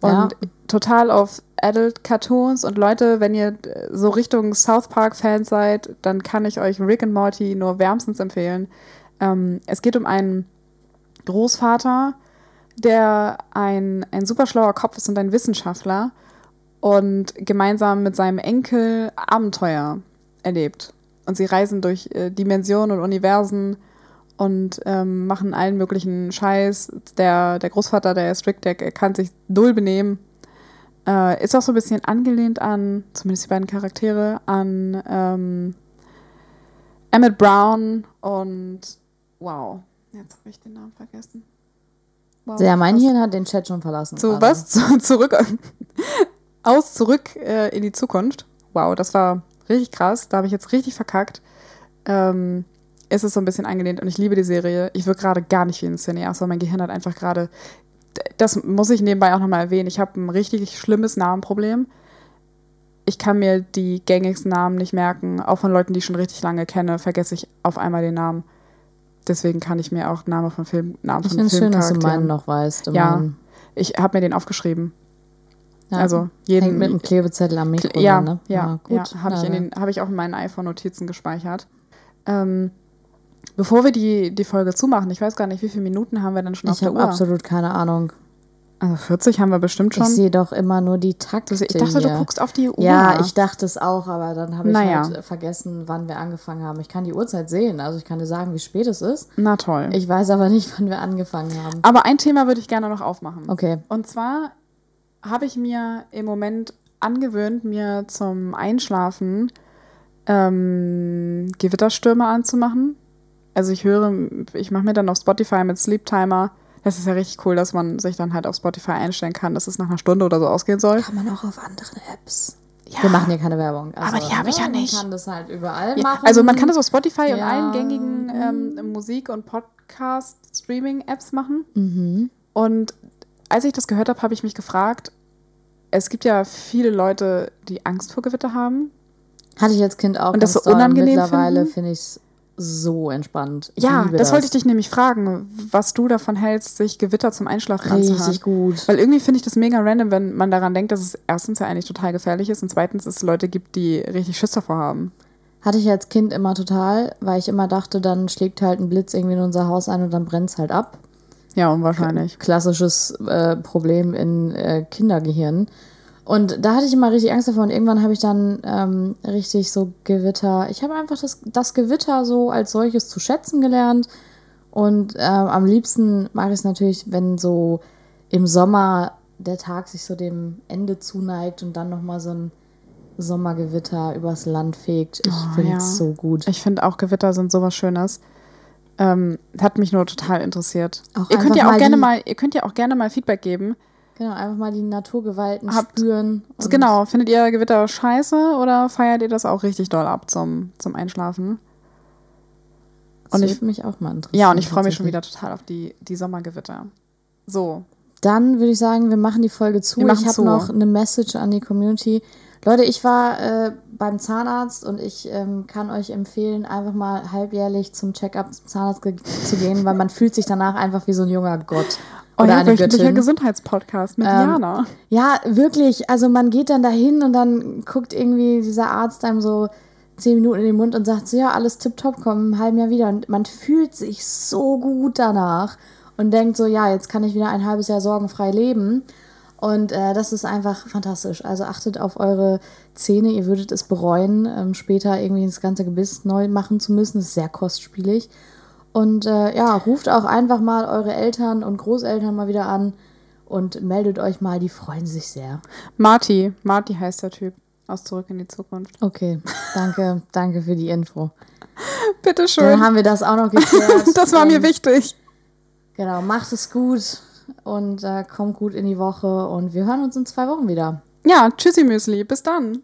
Und 0.00 0.10
Ja. 0.12 0.28
total 0.68 1.10
auf 1.10 1.42
Adult 1.60 2.04
Cartoons 2.04 2.64
und 2.64 2.78
Leute, 2.78 3.18
wenn 3.18 3.34
ihr 3.34 3.54
so 3.90 4.10
Richtung 4.10 4.54
South 4.54 4.88
Park 4.88 5.16
Fans 5.16 5.48
seid, 5.48 5.96
dann 6.02 6.22
kann 6.22 6.44
ich 6.44 6.60
euch 6.60 6.80
Rick 6.80 7.02
and 7.02 7.14
Morty 7.14 7.54
nur 7.54 7.78
wärmstens 7.78 8.20
empfehlen. 8.20 8.68
Ähm, 9.20 9.60
es 9.66 9.80
geht 9.82 9.96
um 9.96 10.06
einen 10.06 10.46
Großvater, 11.24 12.14
der 12.78 13.38
ein, 13.52 14.04
ein 14.12 14.26
super 14.26 14.46
schlauer 14.46 14.74
Kopf 14.74 14.98
ist 14.98 15.08
und 15.08 15.18
ein 15.18 15.32
Wissenschaftler 15.32 16.12
und 16.86 17.34
gemeinsam 17.34 18.04
mit 18.04 18.14
seinem 18.14 18.38
Enkel 18.38 19.10
Abenteuer 19.16 19.98
erlebt. 20.44 20.94
Und 21.26 21.36
sie 21.36 21.46
reisen 21.46 21.80
durch 21.80 22.08
äh, 22.12 22.30
Dimensionen 22.30 22.96
und 22.96 23.02
Universen 23.02 23.76
und 24.36 24.78
ähm, 24.86 25.26
machen 25.26 25.52
allen 25.52 25.78
möglichen 25.78 26.30
Scheiß. 26.30 26.92
Der, 27.18 27.58
der 27.58 27.70
Großvater, 27.70 28.14
der 28.14 28.30
ist 28.30 28.38
strikt, 28.40 28.64
der 28.64 28.76
kann 28.76 29.16
sich 29.16 29.32
null 29.48 29.74
benehmen. 29.74 30.20
Äh, 31.08 31.42
ist 31.42 31.56
auch 31.56 31.62
so 31.62 31.72
ein 31.72 31.74
bisschen 31.74 32.04
angelehnt 32.04 32.62
an, 32.62 33.02
zumindest 33.14 33.46
die 33.46 33.48
beiden 33.48 33.66
Charaktere, 33.66 34.40
an 34.46 35.02
ähm, 35.08 35.74
Emmett 37.10 37.36
Brown 37.36 38.04
und 38.20 38.80
wow, 39.40 39.80
jetzt 40.12 40.38
habe 40.38 40.50
ich 40.50 40.60
den 40.60 40.74
Namen 40.74 40.92
vergessen. 40.92 41.42
Wow, 42.44 42.60
ja, 42.60 42.76
mein 42.76 42.96
Hirn 42.96 43.18
hat 43.18 43.34
den 43.34 43.44
Chat 43.44 43.66
schon 43.66 43.82
verlassen. 43.82 44.18
So, 44.18 44.40
was? 44.40 44.68
zurück. 45.00 45.36
Aus, 46.66 46.94
zurück 46.94 47.36
äh, 47.36 47.68
in 47.68 47.82
die 47.82 47.92
Zukunft. 47.92 48.44
Wow, 48.72 48.96
das 48.96 49.14
war 49.14 49.42
richtig 49.68 49.92
krass. 49.92 50.28
Da 50.28 50.38
habe 50.38 50.48
ich 50.48 50.52
jetzt 50.52 50.72
richtig 50.72 50.94
verkackt. 50.94 51.40
Ähm, 52.06 52.64
es 53.08 53.22
ist 53.22 53.34
so 53.34 53.40
ein 53.40 53.44
bisschen 53.44 53.66
angelehnt 53.66 54.00
und 54.00 54.08
ich 54.08 54.18
liebe 54.18 54.34
die 54.34 54.42
Serie. 54.42 54.90
Ich 54.92 55.06
wirke 55.06 55.20
gerade 55.20 55.42
gar 55.42 55.64
nicht 55.64 55.80
wie 55.80 55.86
ein 55.86 55.96
Cineast, 55.96 56.40
weil 56.40 56.48
mein 56.48 56.58
Gehirn 56.58 56.82
hat 56.82 56.90
einfach 56.90 57.14
gerade. 57.14 57.50
Das 58.36 58.64
muss 58.64 58.90
ich 58.90 59.00
nebenbei 59.00 59.32
auch 59.32 59.38
nochmal 59.38 59.60
erwähnen. 59.60 59.86
Ich 59.86 60.00
habe 60.00 60.20
ein 60.20 60.28
richtig 60.28 60.76
schlimmes 60.76 61.16
Namenproblem. 61.16 61.86
Ich 63.04 63.18
kann 63.18 63.38
mir 63.38 63.60
die 63.60 64.02
gängigsten 64.04 64.50
Namen 64.50 64.74
nicht 64.74 64.92
merken. 64.92 65.40
Auch 65.40 65.60
von 65.60 65.70
Leuten, 65.70 65.92
die 65.92 65.98
ich 65.98 66.04
schon 66.04 66.16
richtig 66.16 66.42
lange 66.42 66.66
kenne, 66.66 66.98
vergesse 66.98 67.36
ich 67.36 67.48
auf 67.62 67.78
einmal 67.78 68.02
den 68.02 68.14
Namen. 68.14 68.42
Deswegen 69.28 69.60
kann 69.60 69.78
ich 69.78 69.92
mir 69.92 70.10
auch 70.10 70.26
Namen 70.26 70.50
von 70.50 70.64
Film, 70.64 70.98
Namen 71.02 71.22
ich 71.22 71.28
von 71.28 71.38
finde 71.38 71.46
es 71.46 71.58
schön, 71.58 71.70
dass 71.70 71.92
du 71.92 72.00
meinen 72.00 72.26
noch 72.26 72.48
weißt. 72.48 72.88
Ja, 72.88 73.22
ich 73.76 73.92
habe 73.96 74.16
mir 74.16 74.22
den 74.22 74.32
aufgeschrieben. 74.32 74.92
Ja, 75.90 75.98
also 75.98 76.28
jeden 76.46 76.64
hängt 76.64 76.78
mit 76.78 76.90
einem 76.90 77.00
Klebezettel 77.00 77.58
am 77.58 77.70
Mikro. 77.70 78.00
Ja, 78.00 78.20
ne? 78.20 78.40
ja, 78.48 78.80
ja, 78.88 78.96
ja 78.96 79.22
habe 79.22 79.34
ich, 79.34 79.70
hab 79.78 79.88
ich 79.88 80.00
auch 80.00 80.08
in 80.08 80.14
meinen 80.14 80.34
iPhone-Notizen 80.34 81.06
gespeichert. 81.06 81.68
Ähm, 82.26 82.72
bevor 83.56 83.84
wir 83.84 83.92
die, 83.92 84.34
die 84.34 84.44
Folge 84.44 84.74
zumachen, 84.74 85.10
ich 85.10 85.20
weiß 85.20 85.36
gar 85.36 85.46
nicht, 85.46 85.62
wie 85.62 85.68
viele 85.68 85.84
Minuten 85.84 86.22
haben 86.22 86.34
wir 86.34 86.42
denn 86.42 86.54
schon 86.56 86.68
ich 86.68 86.72
auf 86.72 86.80
der 86.80 86.92
Uhr? 86.92 86.96
Ich 86.96 87.02
habe 87.02 87.12
absolut 87.12 87.44
keine 87.44 87.72
Ahnung. 87.72 88.12
Also 88.78 88.96
40 88.96 89.40
haben 89.40 89.48
wir 89.50 89.58
bestimmt 89.58 89.94
schon. 89.94 90.04
Ich 90.04 90.14
sehe 90.16 90.30
doch 90.30 90.52
immer 90.52 90.82
nur 90.82 90.98
die 90.98 91.14
Takte. 91.14 91.54
Ich 91.54 91.60
dachte, 91.60 91.98
hier. 91.98 92.00
du 92.00 92.18
guckst 92.18 92.40
auf 92.40 92.52
die 92.52 92.68
Uhr. 92.68 92.78
Ja, 92.78 93.20
ich 93.20 93.32
dachte 93.32 93.64
es 93.64 93.78
auch, 93.78 94.06
aber 94.06 94.34
dann 94.34 94.58
habe 94.58 94.68
ich 94.68 94.74
naja. 94.74 95.02
halt 95.02 95.24
vergessen, 95.24 95.84
wann 95.86 96.08
wir 96.08 96.18
angefangen 96.18 96.62
haben. 96.62 96.78
Ich 96.80 96.88
kann 96.88 97.04
die 97.04 97.14
Uhrzeit 97.14 97.48
sehen, 97.48 97.80
also 97.80 97.96
ich 97.96 98.04
kann 98.04 98.18
dir 98.18 98.26
sagen, 98.26 98.52
wie 98.52 98.58
spät 98.58 98.86
es 98.86 99.00
ist. 99.00 99.30
Na 99.36 99.56
toll. 99.56 99.88
Ich 99.92 100.06
weiß 100.06 100.28
aber 100.30 100.50
nicht, 100.50 100.74
wann 100.78 100.90
wir 100.90 100.98
angefangen 100.98 101.52
haben. 101.64 101.78
Aber 101.82 102.04
ein 102.04 102.18
Thema 102.18 102.48
würde 102.48 102.60
ich 102.60 102.68
gerne 102.68 102.90
noch 102.90 103.00
aufmachen. 103.00 103.44
Okay. 103.48 103.78
Und 103.88 104.06
zwar 104.06 104.52
habe 105.22 105.44
ich 105.44 105.56
mir 105.56 106.04
im 106.10 106.24
Moment 106.24 106.74
angewöhnt, 107.00 107.64
mir 107.64 108.04
zum 108.08 108.54
Einschlafen 108.54 109.52
ähm, 110.26 111.52
Gewitterstürme 111.58 112.26
anzumachen. 112.26 112.96
Also 113.54 113.72
ich 113.72 113.84
höre, 113.84 114.12
ich 114.52 114.70
mache 114.70 114.84
mir 114.84 114.92
dann 114.92 115.08
auf 115.08 115.18
Spotify 115.18 115.64
mit 115.64 115.78
Sleep 115.78 116.04
Timer 116.04 116.52
das 116.86 116.98
ist 116.98 117.06
ja 117.08 117.14
richtig 117.14 117.44
cool, 117.44 117.56
dass 117.56 117.72
man 117.72 117.98
sich 117.98 118.14
dann 118.14 118.32
halt 118.32 118.46
auf 118.46 118.54
Spotify 118.54 118.92
einstellen 118.92 119.32
kann, 119.32 119.54
dass 119.54 119.66
es 119.66 119.76
nach 119.76 119.88
einer 119.88 119.98
Stunde 119.98 120.24
oder 120.24 120.38
so 120.38 120.46
ausgehen 120.46 120.78
soll. 120.78 121.02
Kann 121.02 121.16
man 121.16 121.28
auch 121.30 121.42
auf 121.42 121.58
anderen 121.58 121.96
Apps. 122.12 122.58
Ja. 122.86 123.02
Wir 123.02 123.10
machen 123.10 123.26
hier 123.26 123.38
keine 123.38 123.58
Werbung. 123.58 123.92
Also, 123.94 124.18
aber 124.18 124.24
die 124.24 124.32
habe 124.32 124.48
ich 124.50 124.58
ja 124.58 124.68
nicht. 124.68 124.92
Man 124.92 125.02
kann 125.02 125.10
das 125.10 125.26
halt 125.26 125.48
überall 125.48 125.96
ja. 125.96 126.02
machen. 126.04 126.24
Also 126.24 126.44
man 126.44 126.54
kann 126.54 126.68
das 126.68 126.76
auf 126.76 126.86
Spotify 126.86 127.30
ja. 127.30 127.34
und 127.34 127.42
allen 127.42 127.72
gängigen 127.72 128.30
ähm, 128.32 128.92
Musik- 128.92 129.30
und 129.30 129.46
Podcast-Streaming-Apps 129.46 131.32
machen. 131.32 131.64
Mhm. 131.74 132.30
Und 132.52 132.94
als 133.48 133.64
ich 133.64 133.72
das 133.72 133.86
gehört 133.86 134.08
habe, 134.08 134.22
habe 134.22 134.34
ich 134.34 134.42
mich 134.42 134.54
gefragt, 134.54 135.12
es 135.90 136.08
gibt 136.10 136.24
ja 136.24 136.44
viele 136.44 136.90
Leute, 136.90 137.52
die 137.68 137.86
Angst 137.86 138.12
vor 138.12 138.22
Gewitter 138.22 138.52
haben. 138.52 138.90
Hatte 139.58 139.74
ich 139.74 139.82
als 139.82 139.96
Kind 139.96 140.20
auch. 140.20 140.34
Und 140.34 140.42
das 140.42 140.52
so 140.52 140.70
unangenehm 140.70 141.14
Mittlerweile 141.14 141.66
finde 141.66 141.92
ich 141.92 141.98
es 141.98 142.20
so 142.56 143.10
entspannt. 143.10 143.72
Ich 143.74 143.84
ja, 143.84 144.04
das, 144.10 144.18
das, 144.18 144.32
wollte 144.32 144.46
ich 144.46 144.50
dich 144.50 144.64
nämlich 144.64 144.88
fragen, 144.88 145.50
was 145.70 145.92
du 145.92 146.08
davon 146.08 146.36
hältst, 146.36 146.76
sich 146.78 146.98
Gewitter 146.98 147.30
zum 147.30 147.46
Einschlafen 147.46 147.90
anzuhören. 147.90 148.22
Richtig 148.22 148.42
gut. 148.42 148.88
Weil 148.88 148.98
irgendwie 148.98 149.20
finde 149.20 149.36
ich 149.36 149.42
das 149.42 149.56
mega 149.56 149.80
random, 149.80 150.10
wenn 150.10 150.34
man 150.34 150.50
daran 150.50 150.72
denkt, 150.72 150.92
dass 150.92 151.00
es 151.00 151.18
erstens 151.26 151.58
ja 151.58 151.66
eigentlich 151.66 151.84
total 151.84 152.12
gefährlich 152.12 152.48
ist 152.48 152.62
und 152.62 152.70
zweitens 152.70 153.06
es 153.06 153.22
Leute 153.22 153.48
gibt, 153.48 153.76
die 153.76 153.98
richtig 153.98 154.38
Schiss 154.38 154.52
davor 154.52 154.76
haben. 154.76 155.12
Hatte 155.60 155.78
ich 155.78 155.90
als 155.90 156.08
Kind 156.08 156.32
immer 156.32 156.54
total, 156.54 157.14
weil 157.20 157.38
ich 157.38 157.48
immer 157.48 157.68
dachte, 157.68 158.00
dann 158.00 158.28
schlägt 158.28 158.62
halt 158.62 158.80
ein 158.80 158.88
Blitz 158.88 159.14
irgendwie 159.14 159.34
in 159.34 159.42
unser 159.42 159.68
Haus 159.68 159.88
ein 159.88 160.02
und 160.02 160.10
dann 160.12 160.24
brennt 160.24 160.50
es 160.50 160.58
halt 160.58 160.70
ab. 160.70 160.98
Ja, 161.56 161.72
unwahrscheinlich. 161.72 162.38
Klassisches 162.38 163.12
äh, 163.26 163.56
Problem 163.56 164.14
in 164.14 164.54
äh, 164.54 164.84
Kindergehirn. 164.88 165.66
Und 166.24 166.64
da 166.64 166.74
hatte 166.74 166.86
ich 166.86 166.92
immer 166.92 167.10
richtig 167.10 167.32
Angst 167.32 167.48
davor 167.48 167.62
und 167.62 167.70
irgendwann 167.70 168.02
habe 168.02 168.12
ich 168.12 168.18
dann 168.18 168.60
ähm, 168.64 169.16
richtig 169.24 169.72
so 169.72 169.92
Gewitter. 170.04 170.68
Ich 170.70 170.82
habe 170.82 170.94
einfach 170.94 171.18
das, 171.18 171.40
das 171.44 171.72
Gewitter 171.72 172.24
so 172.24 172.50
als 172.50 172.72
solches 172.72 173.08
zu 173.08 173.20
schätzen 173.20 173.60
gelernt. 173.60 174.08
Und 174.70 175.16
äh, 175.16 175.20
am 175.20 175.64
liebsten 175.64 176.28
mag 176.34 176.48
ich 176.48 176.54
es 176.54 176.64
natürlich, 176.64 177.10
wenn 177.10 177.38
so 177.38 177.80
im 178.28 178.46
Sommer 178.46 179.12
der 179.38 179.56
Tag 179.56 179.88
sich 179.88 180.04
so 180.04 180.14
dem 180.14 180.60
Ende 180.68 180.98
zuneigt 180.98 181.62
und 181.62 181.74
dann 181.74 181.88
nochmal 181.88 182.20
so 182.20 182.30
ein 182.30 182.52
Sommergewitter 183.16 184.14
übers 184.14 184.44
Land 184.44 184.76
fegt. 184.76 185.22
Ich 185.24 185.32
oh, 185.32 185.54
finde 185.54 185.76
es 185.76 185.98
ja. 185.98 186.06
so 186.06 186.12
gut. 186.12 186.46
Ich 186.48 186.60
finde 186.60 186.82
auch 186.82 186.98
Gewitter 186.98 187.32
sind 187.32 187.50
sowas 187.50 187.74
Schönes. 187.74 188.20
Ähm, 188.98 189.38
hat 189.60 189.78
mich 189.78 189.92
nur 189.92 190.06
total 190.06 190.40
interessiert. 190.40 191.02
Auch 191.14 191.30
ihr 191.30 191.38
könnt 191.38 191.56
ja 191.56 191.70
auch 191.70 191.76
gerne 191.76 191.96
mal, 191.96 192.22
ihr 192.24 192.34
könnt 192.34 192.54
ja 192.54 192.62
auch 192.62 192.74
gerne 192.74 192.96
mal 192.96 193.10
Feedback 193.10 193.42
geben. 193.42 193.76
Genau, 194.16 194.32
einfach 194.32 194.56
mal 194.56 194.72
die 194.72 194.80
Naturgewalten 194.80 195.74
Habt, 195.74 195.98
spüren. 195.98 196.42
genau, 196.70 197.04
findet 197.04 197.28
ihr 197.28 197.50
Gewitter 197.50 197.86
scheiße 197.86 198.56
oder 198.58 198.88
feiert 198.88 199.20
ihr 199.20 199.28
das 199.28 199.44
auch 199.44 199.62
richtig 199.62 199.90
doll 199.90 200.06
ab 200.06 200.30
zum, 200.30 200.72
zum 200.78 200.94
Einschlafen? 200.96 201.58
Das 203.30 203.42
und 203.42 203.46
ich 203.46 203.60
mich 203.60 203.84
auch 203.84 204.00
mal 204.00 204.12
interessieren. 204.14 204.40
Ja, 204.40 204.50
und 204.50 204.58
ich 204.58 204.68
freue 204.68 204.84
mich 204.84 204.94
schon 204.94 205.04
wieder 205.04 205.20
total 205.20 205.52
auf 205.52 205.62
die, 205.62 205.94
die 206.00 206.16
Sommergewitter. 206.16 206.86
So. 207.46 207.84
Dann 208.22 208.58
würde 208.58 208.72
ich 208.72 208.78
sagen, 208.78 209.10
wir 209.10 209.18
machen 209.18 209.42
die 209.42 209.50
Folge 209.50 209.82
zu. 209.82 210.00
Ich 210.08 210.26
habe 210.26 210.42
noch 210.42 210.70
eine 210.70 210.86
Message 210.86 211.36
an 211.36 211.50
die 211.50 211.60
Community. 211.60 212.22
Leute, 212.64 212.84
ich 212.84 213.04
war 213.04 213.40
äh, 213.40 213.72
beim 213.90 214.18
Zahnarzt 214.18 214.84
und 214.84 215.00
ich 215.00 215.28
ähm, 215.30 215.66
kann 215.66 215.90
euch 215.90 216.10
empfehlen, 216.10 216.64
einfach 216.64 216.92
mal 216.92 217.32
halbjährlich 217.32 217.92
zum 217.92 218.12
Check-up 218.12 218.52
zum 218.52 218.66
Zahnarzt 218.66 219.02
zu 219.02 219.56
gehen, 219.56 219.84
weil 219.84 219.94
man 219.94 220.10
fühlt 220.10 220.34
sich 220.34 220.46
danach 220.46 220.74
einfach 220.74 221.06
wie 221.06 221.12
so 221.12 221.22
ein 221.22 221.28
junger 221.28 221.58
Gott. 221.58 221.98
Oder 222.38 222.54
Euer 222.54 222.58
eine 222.58 222.76
Göttin. 222.76 223.14
Gesundheitspodcast 223.14 224.18
mit 224.18 224.26
ähm, 224.26 224.34
Jana. 224.34 224.86
Ja, 225.08 225.40
wirklich. 225.44 226.10
Also 226.10 226.28
man 226.28 226.50
geht 226.50 226.68
dann 226.68 226.82
dahin 226.82 227.22
und 227.22 227.32
dann 227.32 227.82
guckt 227.84 228.12
irgendwie 228.12 228.60
dieser 228.60 228.90
Arzt 228.90 229.24
einem 229.24 229.40
so 229.40 229.68
zehn 230.16 230.36
Minuten 230.36 230.60
in 230.60 230.66
den 230.66 230.76
Mund 230.76 230.94
und 230.94 231.06
sagt 231.06 231.28
so, 231.28 231.36
ja, 231.36 231.50
alles 231.50 231.78
tipptopp, 231.78 232.16
komm 232.22 232.52
im 232.52 232.58
halben 232.58 232.78
Jahr 232.78 232.90
wieder. 232.90 233.08
Und 233.08 233.28
man 233.28 233.44
fühlt 233.44 233.94
sich 233.94 234.26
so 234.26 234.78
gut 234.78 235.18
danach 235.18 235.78
und 236.16 236.30
denkt 236.30 236.56
so, 236.56 236.66
ja, 236.66 236.90
jetzt 236.90 237.08
kann 237.08 237.24
ich 237.24 237.34
wieder 237.34 237.48
ein 237.48 237.64
halbes 237.64 237.88
Jahr 237.88 238.00
sorgenfrei 238.00 238.50
leben. 238.50 239.02
Und 239.58 239.90
äh, 239.92 240.12
das 240.12 240.32
ist 240.32 240.44
einfach 240.44 240.86
fantastisch. 240.86 241.44
Also 241.44 241.64
achtet 241.64 241.98
auf 241.98 242.20
eure 242.20 242.60
Zähne, 242.94 243.30
ihr 243.30 243.46
würdet 243.46 243.72
es 243.72 243.84
bereuen, 243.84 244.46
ähm, 244.46 244.74
später 244.74 245.18
irgendwie 245.18 245.46
das 245.46 245.60
ganze 245.60 245.84
Gebiss 245.84 246.24
neu 246.24 246.48
machen 246.48 246.78
zu 246.78 246.92
müssen. 246.92 247.18
Das 247.18 247.28
ist 247.28 247.34
sehr 247.34 247.48
kostspielig. 247.48 248.28
Und 248.92 249.26
äh, 249.26 249.56
ja, 249.56 249.74
ruft 249.74 250.08
auch 250.08 250.24
einfach 250.24 250.60
mal 250.60 250.84
eure 250.84 251.14
Eltern 251.14 251.62
und 251.62 251.78
Großeltern 251.78 252.34
mal 252.34 252.48
wieder 252.48 252.66
an 252.66 252.92
und 253.46 253.82
meldet 253.82 254.18
euch 254.18 254.40
mal, 254.40 254.58
die 254.58 254.68
freuen 254.68 255.06
sich 255.06 255.28
sehr. 255.28 255.60
Marty, 255.96 256.52
Marty 256.62 256.94
heißt 256.94 257.22
der 257.22 257.30
Typ 257.30 257.54
aus 257.86 258.04
Zurück 258.04 258.26
in 258.28 258.38
die 258.38 258.48
Zukunft. 258.48 258.94
Okay, 259.00 259.40
danke, 259.74 260.22
danke 260.32 260.62
für 260.62 260.76
die 260.76 260.88
Info. 260.88 261.30
Bitteschön. 262.22 262.64
Dann 262.64 262.80
haben 262.80 262.96
wir 262.96 263.02
das 263.02 263.22
auch 263.22 263.36
noch 263.36 263.50
geklärt. 263.50 264.06
das 264.14 264.32
war 264.32 264.44
mir 264.44 264.62
wichtig. 264.62 265.16
Genau, 265.94 266.20
macht 266.20 266.52
es 266.52 266.70
gut 266.70 267.20
und 267.64 268.02
äh, 268.04 268.24
kommt 268.24 268.56
gut 268.56 268.74
in 268.74 268.86
die 268.86 268.98
Woche 268.98 269.48
und 269.48 269.74
wir 269.74 269.86
hören 269.86 270.02
uns 270.02 270.16
in 270.16 270.26
zwei 270.26 270.48
Wochen 270.48 270.68
wieder. 270.68 271.02
Ja, 271.24 271.50
tschüssi 271.56 271.84
Müsli, 271.84 272.24
bis 272.24 272.42
dann. 272.42 272.82